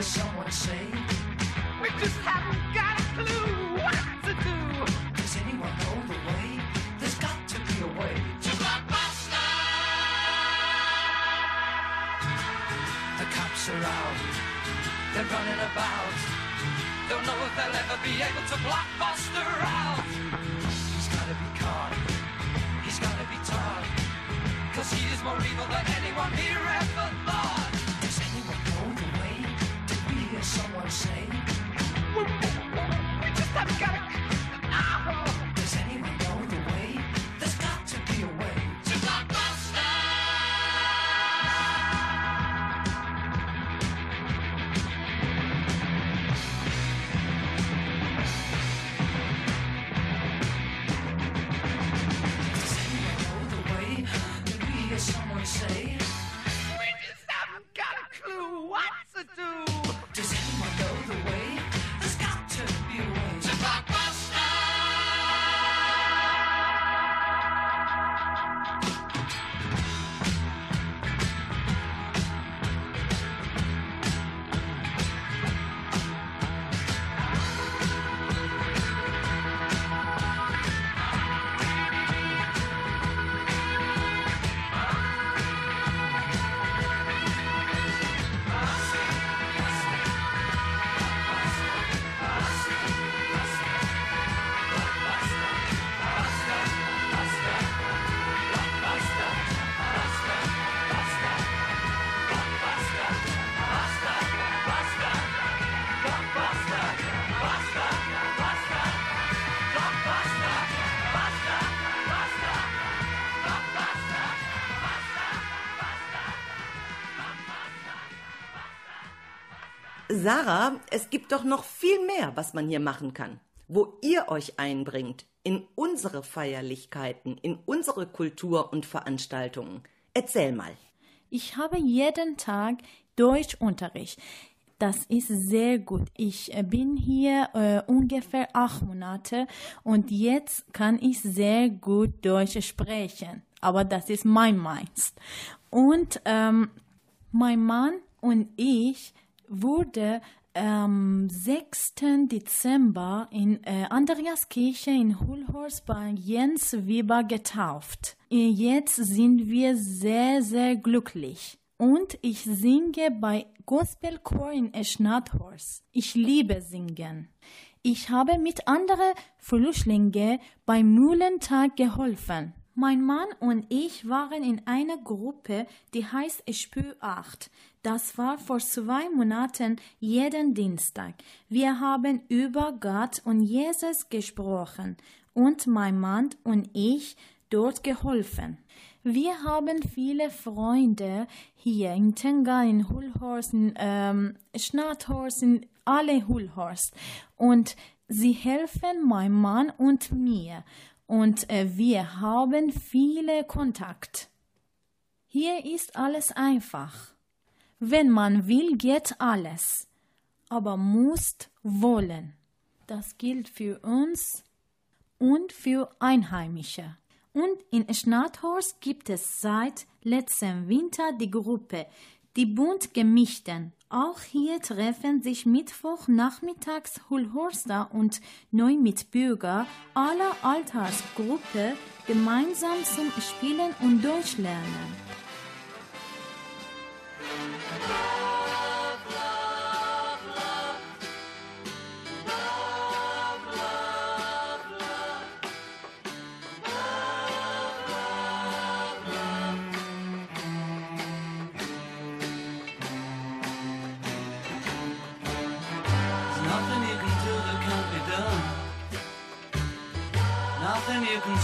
Hear 0.00 0.22
someone 0.22 0.50
say? 0.50 0.86
We 1.82 1.88
just 2.00 2.16
haven't 2.24 2.64
got 2.72 2.96
a 2.96 3.04
clue 3.20 3.52
what 3.84 4.00
to 4.24 4.32
do. 4.48 4.58
Does 5.20 5.36
anyone 5.44 5.74
know 5.84 5.96
the 6.08 6.18
way? 6.28 6.48
There's 6.98 7.18
got 7.18 7.36
to 7.52 7.58
be 7.68 7.76
a 7.84 7.90
way 8.00 8.14
to 8.44 8.50
Blockbuster. 8.60 9.48
The 13.20 13.26
cops 13.36 13.68
are 13.68 13.84
out. 13.98 14.18
They're 15.12 15.30
running 15.36 15.60
about. 15.68 16.16
Don't 17.10 17.26
know 17.28 17.38
if 17.44 17.52
they'll 17.56 17.80
ever 17.82 17.98
be 18.00 18.14
able 18.24 18.44
to 18.52 18.56
block 18.64 18.88
Buster 18.98 19.48
out. 19.60 20.04
He's 20.96 21.08
gotta 21.12 21.36
be 21.44 21.50
caught. 21.60 21.94
He's 22.84 22.98
gotta 23.00 23.26
be 23.28 23.38
taught. 23.44 23.84
Cause 24.72 24.92
he 24.92 25.04
is 25.12 25.20
more 25.22 25.40
evil 25.44 25.66
than 25.68 25.84
anyone 26.00 26.32
here 26.32 26.69
say? 30.90 31.08
We 32.16 33.30
just 33.30 33.50
haven't 33.50 33.78
got 33.78 33.94
a... 33.94 33.99
Sarah, 120.22 120.78
es 120.90 121.08
gibt 121.08 121.32
doch 121.32 121.44
noch 121.44 121.64
viel 121.64 122.04
mehr, 122.04 122.32
was 122.34 122.52
man 122.52 122.68
hier 122.68 122.80
machen 122.80 123.14
kann. 123.14 123.40
Wo 123.68 123.94
ihr 124.02 124.28
euch 124.28 124.58
einbringt 124.58 125.24
in 125.44 125.66
unsere 125.76 126.22
Feierlichkeiten, 126.22 127.38
in 127.38 127.58
unsere 127.64 128.06
Kultur 128.06 128.70
und 128.70 128.84
Veranstaltungen. 128.84 129.82
Erzähl 130.12 130.52
mal. 130.52 130.72
Ich 131.30 131.56
habe 131.56 131.78
jeden 131.78 132.36
Tag 132.36 132.78
Deutschunterricht. 133.16 134.20
Das 134.78 135.06
ist 135.08 135.28
sehr 135.28 135.78
gut. 135.78 136.08
Ich 136.18 136.54
äh, 136.54 136.64
bin 136.64 136.98
hier 136.98 137.48
äh, 137.54 137.90
ungefähr 137.90 138.48
acht 138.52 138.82
Monate 138.82 139.46
und 139.84 140.10
jetzt 140.10 140.74
kann 140.74 140.98
ich 141.00 141.20
sehr 141.20 141.70
gut 141.70 142.22
Deutsch 142.22 142.60
sprechen. 142.60 143.42
Aber 143.62 143.84
das 143.84 144.10
ist 144.10 144.26
mein 144.26 144.58
meins. 144.58 145.14
Und 145.70 146.20
ähm, 146.26 146.70
mein 147.32 147.64
Mann 147.64 147.94
und 148.20 148.48
ich 148.56 149.14
wurde 149.50 150.22
am 150.54 151.28
6. 151.28 151.94
Dezember 152.28 153.28
in 153.30 153.62
äh, 153.64 153.86
Andreaskirche 153.90 154.90
in 154.90 155.20
Hulhorst 155.20 155.86
bei 155.86 156.10
Jens 156.16 156.72
Weber 156.86 157.24
getauft. 157.24 158.16
Äh, 158.30 158.48
Jetzt 158.48 158.96
sind 158.96 159.48
wir 159.48 159.76
sehr, 159.76 160.42
sehr 160.42 160.76
glücklich. 160.76 161.58
Und 161.76 162.18
ich 162.22 162.42
singe 162.42 163.10
bei 163.10 163.46
Gospelchor 163.66 164.52
in 164.52 164.72
Schnathorst. 164.84 165.84
Ich 165.92 166.14
liebe 166.14 166.60
singen. 166.60 167.28
Ich 167.82 168.10
habe 168.10 168.38
mit 168.38 168.68
anderen 168.68 169.14
Flüchtlingen 169.38 170.38
beim 170.66 170.94
Mühlentag 170.94 171.76
geholfen. 171.76 172.52
Mein 172.80 173.04
Mann 173.04 173.28
und 173.40 173.66
ich 173.68 174.08
waren 174.08 174.42
in 174.42 174.66
einer 174.66 174.96
Gruppe, 174.96 175.66
die 175.92 176.06
heißt 176.06 176.42
Spür 176.54 176.96
8. 177.00 177.50
Das 177.82 178.16
war 178.16 178.38
vor 178.38 178.58
zwei 178.58 179.10
Monaten 179.10 179.76
jeden 179.98 180.54
Dienstag. 180.54 181.12
Wir 181.50 181.78
haben 181.78 182.22
über 182.30 182.72
Gott 182.80 183.20
und 183.26 183.42
Jesus 183.42 184.08
gesprochen 184.08 184.96
und 185.34 185.66
mein 185.66 186.00
Mann 186.00 186.30
und 186.42 186.70
ich 186.72 187.18
dort 187.50 187.84
geholfen. 187.84 188.56
Wir 189.02 189.44
haben 189.44 189.82
viele 189.82 190.30
Freunde 190.30 191.26
hier 191.56 191.92
in 191.92 192.14
Tenga, 192.14 192.62
in 192.62 192.88
Hulhorst, 192.88 193.52
in 193.52 193.74
ähm, 193.76 194.36
Schnathorst, 194.56 195.42
in 195.42 195.66
alle 195.84 196.26
Hulhorst. 196.26 196.94
Und 197.36 197.76
sie 198.08 198.32
helfen 198.32 199.06
meinem 199.06 199.38
Mann 199.38 199.70
und 199.76 200.12
mir. 200.12 200.64
Und 201.10 201.50
äh, 201.50 201.76
wir 201.76 202.20
haben 202.20 202.70
viele 202.70 203.42
Kontakt. 203.42 204.30
Hier 205.26 205.64
ist 205.64 205.96
alles 205.96 206.30
einfach. 206.30 207.16
Wenn 207.80 208.10
man 208.10 208.46
will, 208.46 208.76
geht 208.76 209.16
alles. 209.18 209.88
Aber 210.48 210.76
muss 210.76 211.34
wollen. 211.64 212.34
Das 212.86 213.18
gilt 213.18 213.48
für 213.48 213.80
uns 213.80 214.44
und 215.18 215.52
für 215.52 215.90
Einheimische. 215.98 216.96
Und 217.32 217.60
in 217.72 217.92
Schnathorst 217.92 218.80
gibt 218.80 219.10
es 219.10 219.40
seit 219.40 219.88
letztem 220.04 220.68
Winter 220.68 221.12
die 221.14 221.32
Gruppe 221.32 221.86
Die 222.40 222.46
bunt 222.46 222.94
gemischten. 222.94 223.74
Auch 223.90 224.22
hier 224.22 224.62
treffen 224.62 225.20
sich 225.20 225.44
Mittwoch 225.44 226.08
nachmittags 226.08 226.98
Hulhorster 227.10 227.90
und 227.92 228.22
Neumitbürger 228.50 229.66
aller 229.92 230.34
Altersgruppe 230.40 231.74
gemeinsam 232.06 232.82
zum 232.82 233.10
Spielen 233.20 233.74
und 233.82 234.02
Durchlernen. 234.02 234.56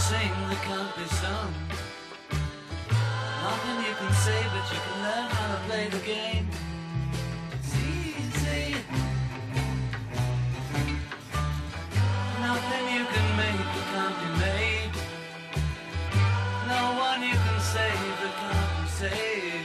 Sing 0.09 0.31
that 0.49 0.63
can't 0.63 0.95
be 0.97 1.05
sung. 1.21 1.53
Nothing 3.43 3.79
you 3.87 3.95
can 4.01 4.13
say, 4.25 4.41
but 4.53 4.65
you 4.73 4.81
can 4.87 4.97
learn 5.07 5.27
how 5.35 5.47
to 5.55 5.59
play 5.67 5.89
the 5.89 6.03
game. 6.13 6.47
It's 7.55 7.73
easy. 7.75 8.77
Nothing 12.47 12.85
you 12.97 13.05
can 13.15 13.29
make 13.43 13.67
that 13.75 13.87
can't 13.93 14.17
be 14.23 14.29
made. 14.47 14.95
No 16.73 16.83
one 17.07 17.21
you 17.31 17.37
can 17.47 17.61
save 17.75 18.15
that 18.23 18.35
can't 18.43 18.73
be 18.79 18.89
saved. 19.01 19.56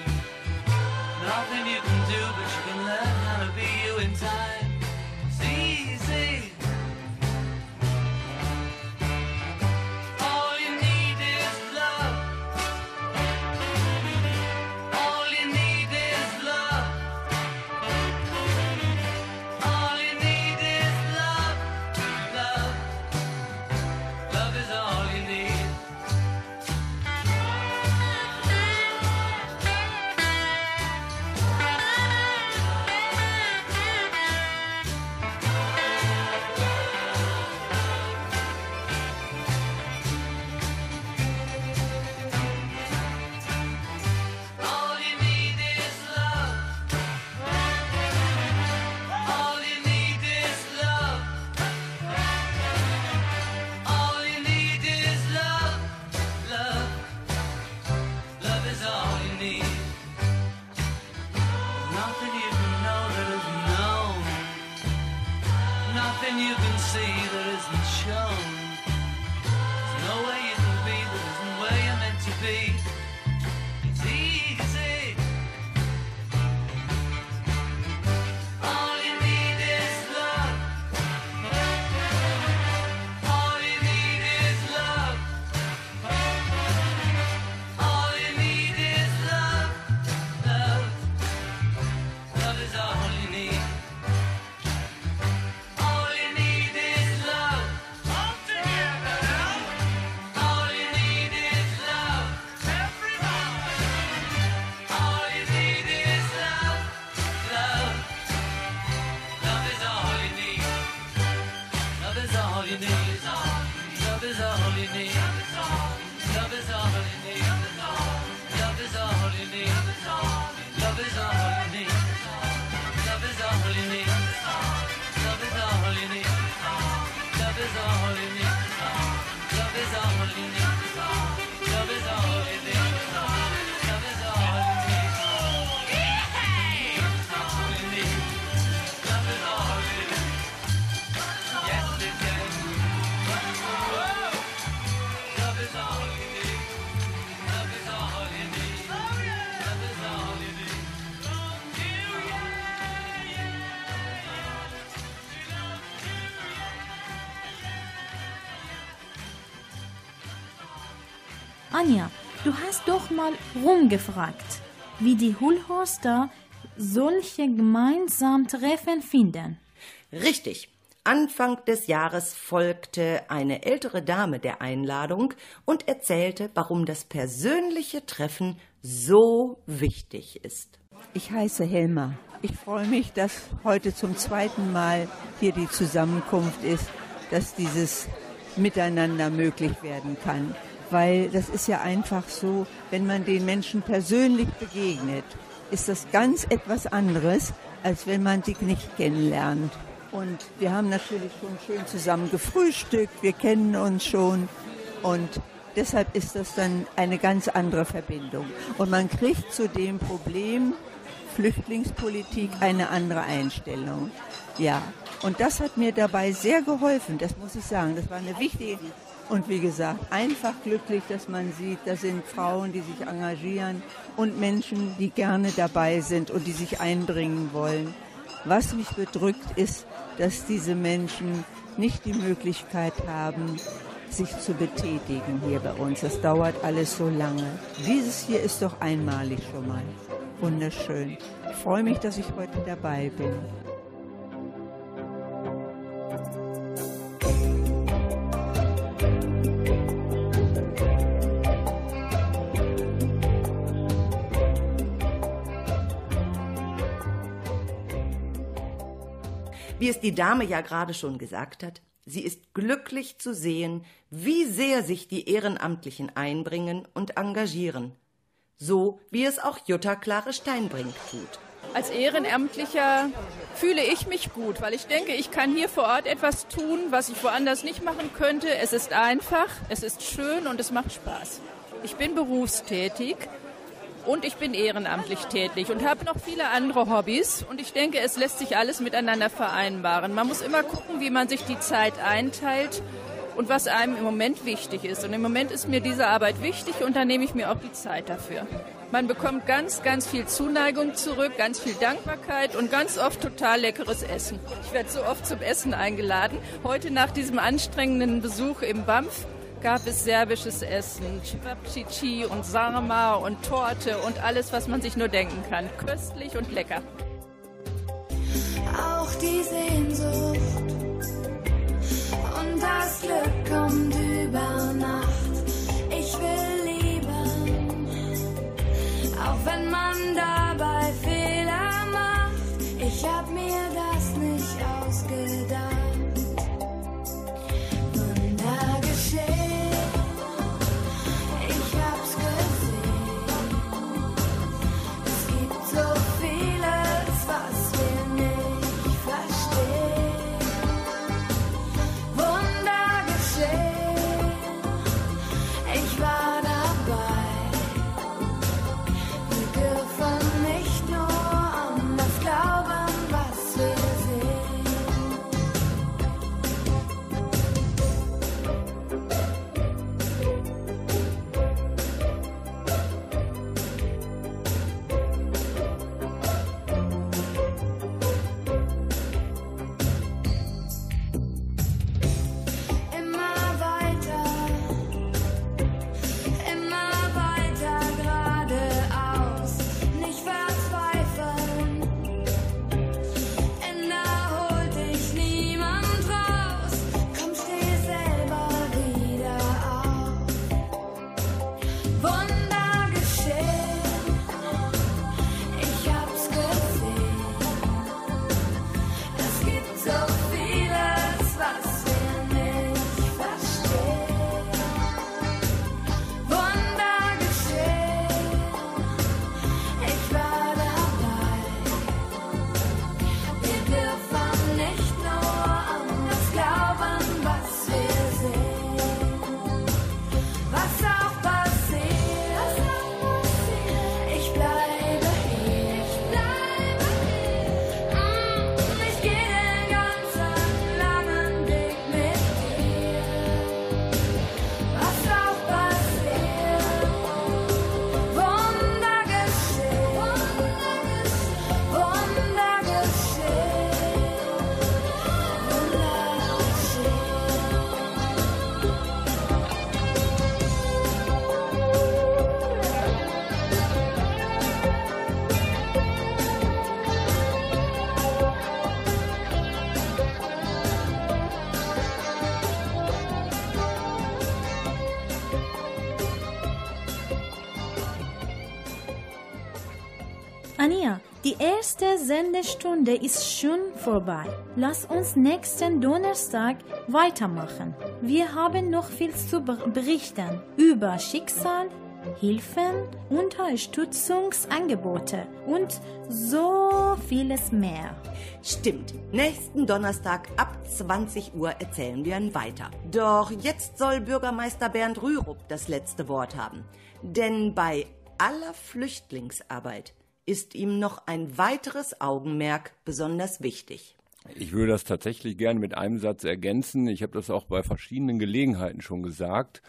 Anja, 161.81 162.11
du 162.43 162.53
hast 162.53 162.87
doch 162.87 163.09
mal 163.09 163.33
rumgefragt, 163.63 164.61
wie 164.99 165.15
die 165.15 165.35
Hulhorster 165.39 166.29
solche 166.77 167.47
gemeinsamen 167.47 168.47
Treffen 168.47 169.01
finden. 169.01 169.57
Richtig. 170.11 170.69
Anfang 171.03 171.57
des 171.65 171.87
Jahres 171.87 172.35
folgte 172.35 173.23
eine 173.29 173.65
ältere 173.65 174.03
Dame 174.03 174.37
der 174.37 174.61
Einladung 174.61 175.33
und 175.65 175.87
erzählte, 175.87 176.51
warum 176.53 176.85
das 176.85 177.03
persönliche 177.03 178.05
Treffen 178.05 178.59
so 178.83 179.57
wichtig 179.65 180.45
ist. 180.45 180.77
Ich 181.15 181.31
heiße 181.31 181.65
Helma. 181.65 182.13
Ich 182.43 182.51
freue 182.53 182.85
mich, 182.85 183.11
dass 183.13 183.41
heute 183.63 183.95
zum 183.95 184.15
zweiten 184.17 184.71
Mal 184.71 185.07
hier 185.39 185.53
die 185.53 185.67
Zusammenkunft 185.67 186.63
ist, 186.63 186.85
dass 187.31 187.55
dieses 187.55 188.07
Miteinander 188.55 189.31
möglich 189.31 189.81
werden 189.81 190.15
kann. 190.23 190.53
Weil 190.91 191.29
das 191.29 191.49
ist 191.49 191.67
ja 191.67 191.81
einfach 191.81 192.27
so, 192.27 192.67
wenn 192.89 193.07
man 193.07 193.25
den 193.25 193.45
Menschen 193.45 193.81
persönlich 193.81 194.47
begegnet, 194.59 195.25
ist 195.71 195.87
das 195.87 196.07
ganz 196.11 196.45
etwas 196.49 196.87
anderes, 196.87 197.53
als 197.83 198.05
wenn 198.07 198.23
man 198.23 198.43
sie 198.43 198.55
nicht 198.61 198.97
kennenlernt. 198.97 199.71
Und 200.11 200.37
wir 200.59 200.73
haben 200.73 200.89
natürlich 200.89 201.31
schon 201.39 201.57
schön 201.65 201.87
zusammen 201.87 202.29
gefrühstückt, 202.29 203.23
wir 203.23 203.33
kennen 203.33 203.75
uns 203.75 204.05
schon 204.05 204.49
und 205.03 205.29
deshalb 205.75 206.15
ist 206.15 206.35
das 206.35 206.53
dann 206.55 206.85
eine 206.97 207.17
ganz 207.17 207.47
andere 207.47 207.85
Verbindung. 207.85 208.45
Und 208.77 208.91
man 208.91 209.09
kriegt 209.09 209.53
zu 209.53 209.69
dem 209.69 209.99
Problem 209.99 210.73
Flüchtlingspolitik 211.35 212.51
eine 212.59 212.89
andere 212.89 213.21
Einstellung. 213.21 214.11
Ja, 214.57 214.81
und 215.23 215.39
das 215.39 215.61
hat 215.61 215.77
mir 215.77 215.93
dabei 215.93 216.33
sehr 216.33 216.61
geholfen, 216.61 217.17
das 217.17 217.37
muss 217.37 217.55
ich 217.55 217.63
sagen. 217.63 217.95
Das 217.95 218.09
war 218.09 218.17
eine 218.17 218.37
wichtige 218.37 218.77
und 219.31 219.47
wie 219.47 219.59
gesagt, 219.59 220.11
einfach 220.11 220.53
glücklich, 220.63 221.03
dass 221.07 221.29
man 221.29 221.53
sieht, 221.53 221.79
da 221.85 221.95
sind 221.95 222.23
Frauen, 222.25 222.73
die 222.73 222.81
sich 222.81 223.07
engagieren 223.07 223.81
und 224.17 224.37
Menschen, 224.37 224.93
die 224.99 225.09
gerne 225.09 225.51
dabei 225.55 226.01
sind 226.01 226.29
und 226.31 226.45
die 226.45 226.51
sich 226.51 226.81
einbringen 226.81 227.49
wollen. 227.53 227.93
Was 228.43 228.73
mich 228.73 228.89
bedrückt, 228.89 229.57
ist, 229.57 229.85
dass 230.17 230.45
diese 230.45 230.75
Menschen 230.75 231.45
nicht 231.77 232.03
die 232.03 232.13
Möglichkeit 232.13 232.93
haben, 233.07 233.55
sich 234.09 234.37
zu 234.39 234.53
betätigen 234.53 235.41
hier 235.47 235.59
bei 235.59 235.71
uns. 235.73 236.01
Das 236.01 236.19
dauert 236.19 236.55
alles 236.63 236.97
so 236.97 237.07
lange. 237.07 237.57
Dieses 237.87 238.25
hier 238.25 238.41
ist 238.41 238.61
doch 238.61 238.81
einmalig 238.81 239.39
schon 239.49 239.65
mal. 239.65 239.83
Wunderschön. 240.41 241.17
Ich 241.49 241.55
freue 241.57 241.83
mich, 241.83 241.99
dass 241.99 242.17
ich 242.17 242.25
heute 242.35 242.61
dabei 242.65 243.09
bin. 243.17 243.31
Wie 259.81 259.89
es 259.89 259.99
die 259.99 260.13
Dame 260.13 260.43
ja 260.43 260.61
gerade 260.61 260.93
schon 260.93 261.17
gesagt 261.17 261.63
hat, 261.63 261.81
sie 262.05 262.21
ist 262.21 262.53
glücklich 262.53 263.17
zu 263.17 263.33
sehen, 263.33 263.83
wie 264.11 264.45
sehr 264.45 264.83
sich 264.83 265.07
die 265.07 265.27
Ehrenamtlichen 265.27 266.15
einbringen 266.15 266.87
und 266.93 267.17
engagieren. 267.17 267.93
So 268.57 268.99
wie 269.09 269.25
es 269.25 269.39
auch 269.39 269.57
Jutta 269.65 269.95
Klare 269.95 270.33
Steinbrink 270.33 270.93
tut. 271.09 271.39
Als 271.73 271.89
Ehrenamtlicher 271.89 273.09
fühle 273.55 273.83
ich 273.83 274.05
mich 274.05 274.31
gut, 274.33 274.61
weil 274.61 274.75
ich 274.75 274.85
denke, 274.85 275.15
ich 275.15 275.31
kann 275.31 275.55
hier 275.55 275.67
vor 275.67 275.85
Ort 275.85 276.05
etwas 276.05 276.47
tun, 276.47 276.79
was 276.91 277.09
ich 277.09 277.23
woanders 277.23 277.63
nicht 277.63 277.83
machen 277.83 278.11
könnte. 278.13 278.53
Es 278.53 278.73
ist 278.73 278.93
einfach, 278.93 279.49
es 279.69 279.81
ist 279.81 280.03
schön 280.03 280.45
und 280.45 280.59
es 280.59 280.69
macht 280.69 280.93
Spaß. 280.93 281.41
Ich 281.81 281.95
bin 281.95 282.13
berufstätig 282.13 283.15
und 284.05 284.25
ich 284.25 284.35
bin 284.35 284.53
ehrenamtlich 284.53 285.19
tätig 285.25 285.69
und 285.69 285.87
habe 285.87 286.05
noch 286.05 286.15
viele 286.23 286.49
andere 286.49 286.89
Hobbys 286.89 287.45
und 287.49 287.61
ich 287.61 287.73
denke, 287.73 287.99
es 287.99 288.17
lässt 288.17 288.39
sich 288.39 288.57
alles 288.57 288.79
miteinander 288.79 289.29
vereinbaren. 289.29 290.13
Man 290.13 290.27
muss 290.27 290.41
immer 290.41 290.63
gucken, 290.63 290.99
wie 290.99 291.09
man 291.09 291.27
sich 291.27 291.43
die 291.43 291.59
Zeit 291.59 291.93
einteilt 292.03 292.81
und 293.35 293.49
was 293.49 293.67
einem 293.67 293.97
im 293.97 294.03
Moment 294.03 294.45
wichtig 294.45 294.83
ist. 294.83 295.03
Und 295.03 295.13
im 295.13 295.21
Moment 295.21 295.51
ist 295.51 295.67
mir 295.67 295.81
diese 295.81 296.07
Arbeit 296.07 296.41
wichtig 296.41 296.75
und 296.85 296.95
dann 296.95 297.07
nehme 297.07 297.23
ich 297.23 297.33
mir 297.33 297.51
auch 297.51 297.59
die 297.59 297.71
Zeit 297.71 298.09
dafür. 298.09 298.45
Man 298.91 299.07
bekommt 299.07 299.47
ganz, 299.47 299.83
ganz 299.83 300.05
viel 300.05 300.27
Zuneigung 300.27 300.95
zurück, 300.95 301.37
ganz 301.37 301.59
viel 301.59 301.73
Dankbarkeit 301.75 302.55
und 302.55 302.71
ganz 302.71 302.97
oft 302.97 303.21
total 303.21 303.61
leckeres 303.61 304.03
Essen. 304.03 304.39
Ich 304.65 304.73
werde 304.73 304.89
so 304.89 305.03
oft 305.05 305.25
zum 305.25 305.39
Essen 305.41 305.73
eingeladen. 305.73 306.37
Heute 306.63 306.91
nach 306.91 307.11
diesem 307.11 307.39
anstrengenden 307.39 308.21
Besuch 308.21 308.61
im 308.61 308.85
BAMF 308.85 309.25
gab 309.61 309.85
es 309.85 310.03
serbisches 310.03 310.61
Essen, 310.61 311.21
Cevapcici 311.23 312.25
und 312.25 312.45
Sarma 312.45 313.13
und 313.13 313.43
Torte 313.45 313.97
und 313.99 314.21
alles, 314.23 314.51
was 314.51 314.67
man 314.67 314.81
sich 314.81 314.97
nur 314.97 315.07
denken 315.07 315.43
kann. 315.49 315.69
Köstlich 315.77 316.35
und 316.35 316.51
lecker. 316.51 316.81
Auch 318.75 319.13
die 319.15 319.43
Sehnsucht 319.43 320.39
und 322.39 322.61
das 322.61 323.01
Glück 323.01 323.49
kommt 323.49 323.95
über 323.95 324.73
Nacht. 324.73 325.09
Ich 325.89 326.13
will 326.19 326.63
lieben, 326.65 327.87
auch 329.17 329.45
wenn 329.45 329.69
man 329.69 329.95
dabei 330.15 330.91
Fehler 331.03 331.85
macht. 331.91 332.61
Ich 332.79 333.05
hab 333.05 333.29
mir 333.29 333.69
das 333.75 334.15
nicht 334.17 334.57
ausgedacht. 334.81 335.80
Erste 481.61 481.99
Sendestunde 481.99 482.95
ist 482.95 483.37
schon 483.37 483.59
vorbei. 483.75 484.25
Lass 484.55 484.85
uns 484.85 485.15
nächsten 485.15 485.79
Donnerstag 485.79 486.57
weitermachen. 486.87 487.75
Wir 488.01 488.33
haben 488.33 488.71
noch 488.71 488.87
viel 488.87 489.13
zu 489.13 489.41
berichten 489.41 490.41
über 490.57 490.97
Schicksal, 490.97 491.69
Hilfen, 492.19 492.87
Unterstützungsangebote 493.11 495.27
und 495.45 495.79
so 496.09 496.97
vieles 497.07 497.51
mehr. 497.51 497.95
Stimmt. 498.41 498.95
Nächsten 499.13 499.67
Donnerstag 499.67 500.29
ab 500.37 500.57
20 500.67 501.35
Uhr 501.35 501.51
erzählen 501.51 502.03
wir 502.03 502.17
ihn 502.17 502.33
weiter. 502.33 502.71
Doch 502.89 503.29
jetzt 503.29 503.77
soll 503.77 504.01
Bürgermeister 504.01 504.69
Bernd 504.69 505.03
Rürup 505.03 505.47
das 505.47 505.67
letzte 505.67 506.07
Wort 506.07 506.35
haben. 506.35 506.65
Denn 507.03 507.53
bei 507.53 507.85
aller 508.17 508.55
Flüchtlingsarbeit 508.55 509.93
ist 510.25 510.55
ihm 510.55 510.79
noch 510.79 511.07
ein 511.07 511.37
weiteres 511.37 511.99
Augenmerk 511.99 512.73
besonders 512.85 513.41
wichtig. 513.41 513.95
Ich 514.35 514.51
würde 514.51 514.71
das 514.71 514.83
tatsächlich 514.83 515.37
gerne 515.37 515.59
mit 515.59 515.75
einem 515.75 515.99
Satz 515.99 516.23
ergänzen. 516.23 516.87
Ich 516.87 517.01
habe 517.01 517.13
das 517.13 517.29
auch 517.29 517.45
bei 517.45 517.63
verschiedenen 517.63 518.19
Gelegenheiten 518.19 518.81
schon 518.81 519.01
gesagt. 519.01 519.61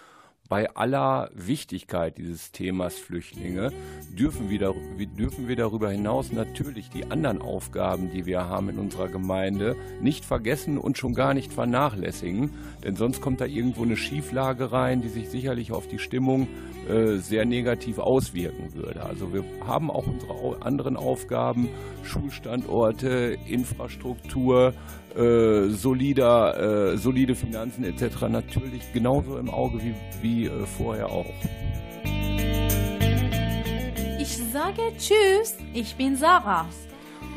Bei 0.48 0.68
aller 0.76 1.30
Wichtigkeit 1.32 2.18
dieses 2.18 2.52
Themas 2.52 2.96
Flüchtlinge 2.96 3.72
dürfen 4.18 4.50
wir, 4.50 4.74
dürfen 5.16 5.48
wir 5.48 5.56
darüber 5.56 5.90
hinaus 5.90 6.30
natürlich 6.30 6.90
die 6.90 7.06
anderen 7.06 7.40
Aufgaben, 7.40 8.10
die 8.10 8.26
wir 8.26 8.46
haben 8.46 8.68
in 8.68 8.78
unserer 8.78 9.08
Gemeinde, 9.08 9.76
nicht 10.02 10.26
vergessen 10.26 10.76
und 10.76 10.98
schon 10.98 11.14
gar 11.14 11.32
nicht 11.32 11.54
vernachlässigen. 11.54 12.50
Denn 12.84 12.96
sonst 12.96 13.22
kommt 13.22 13.40
da 13.40 13.46
irgendwo 13.46 13.84
eine 13.84 13.96
Schieflage 13.96 14.72
rein, 14.72 15.00
die 15.00 15.08
sich 15.08 15.30
sicherlich 15.30 15.72
auf 15.72 15.88
die 15.88 15.98
Stimmung 15.98 16.48
äh, 16.88 17.18
sehr 17.18 17.44
negativ 17.44 17.98
auswirken 17.98 18.74
würde. 18.74 19.04
Also 19.04 19.32
wir 19.32 19.44
haben 19.66 19.90
auch 19.90 20.06
unsere 20.06 20.62
anderen 20.62 20.96
Aufgaben, 20.96 21.68
Schulstandorte, 22.02 23.36
Infrastruktur, 23.46 24.74
äh, 25.16 25.68
solider, 25.68 26.92
äh, 26.92 26.96
solide 26.96 27.34
Finanzen 27.34 27.84
etc. 27.84 28.22
natürlich 28.28 28.92
genauso 28.92 29.38
im 29.38 29.50
Auge 29.50 29.78
wie, 29.82 29.94
wie 30.22 30.46
äh, 30.46 30.66
vorher 30.66 31.10
auch. 31.10 31.26
Ich 34.18 34.38
sage 34.52 34.80
Tschüss, 34.98 35.56
ich 35.74 35.94
bin 35.96 36.16
Sarah. 36.16 36.66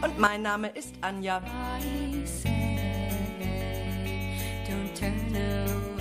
Und 0.02 0.20
mein 0.20 0.42
Name 0.42 0.70
ist 0.70 0.94
Anja. 1.02 1.42
Don't 4.68 4.94
turn 4.96 5.36
away 5.36 5.95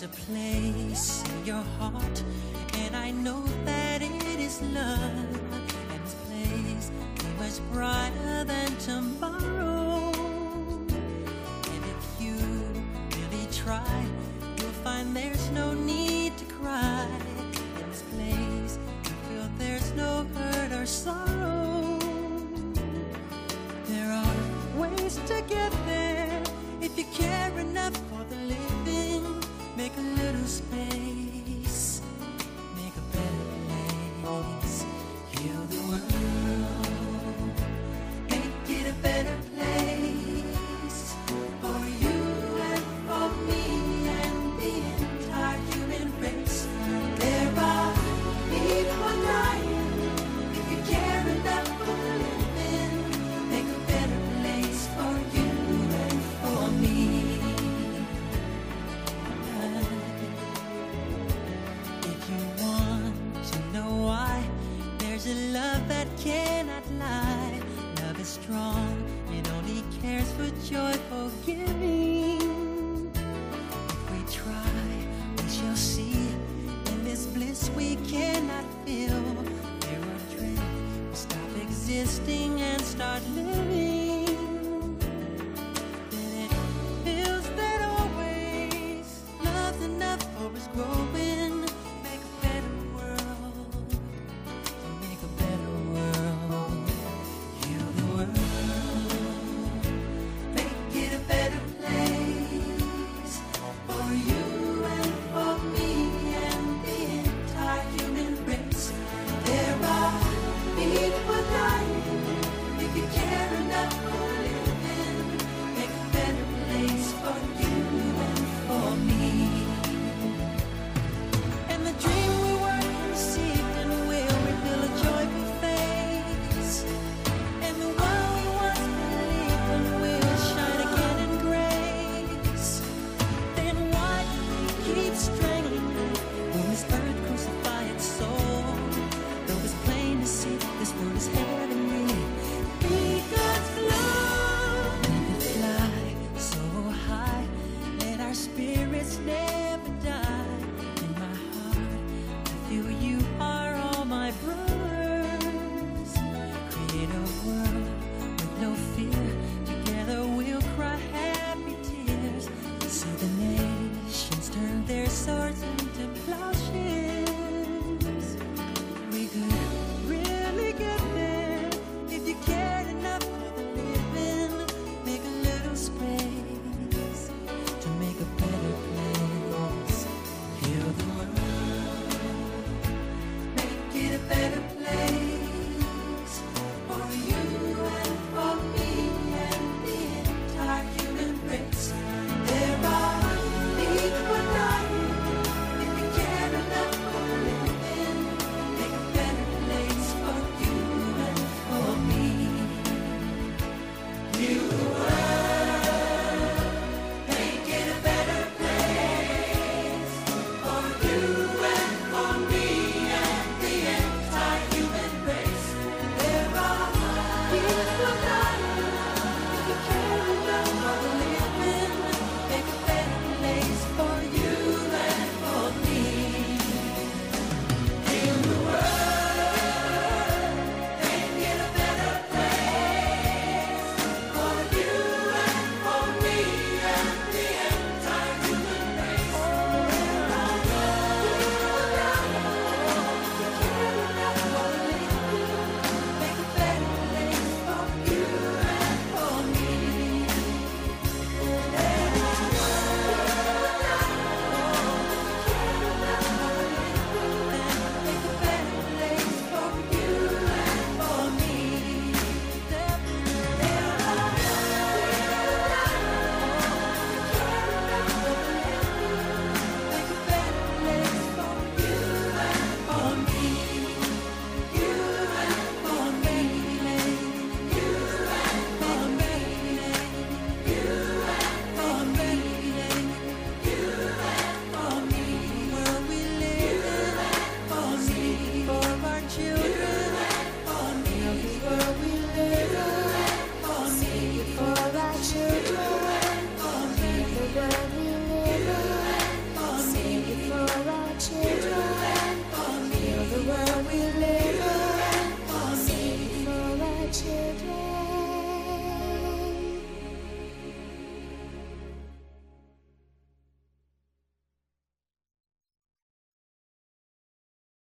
There's 0.00 0.12
a 0.12 0.16
place 0.26 1.24
in 1.24 1.44
your 1.44 1.64
heart, 1.76 2.22
and 2.74 2.94
I 2.94 3.10
know 3.10 3.42
that 3.64 4.00
it 4.00 4.38
is 4.38 4.62
love. 4.62 5.00
And 5.90 6.04
this 6.04 6.14
place 6.14 6.92
is 7.16 7.60
much 7.60 7.72
brighter 7.72 8.44
than 8.44 8.76
tomorrow. 8.76 10.12
And 11.72 11.82
if 11.96 12.20
you 12.20 12.36
really 13.10 13.48
try, 13.50 14.06
you'll 14.58 14.78
find 14.84 15.16
there's 15.16 15.50
no 15.50 15.74
need 15.74 16.38
to 16.38 16.44
cry. 16.44 17.27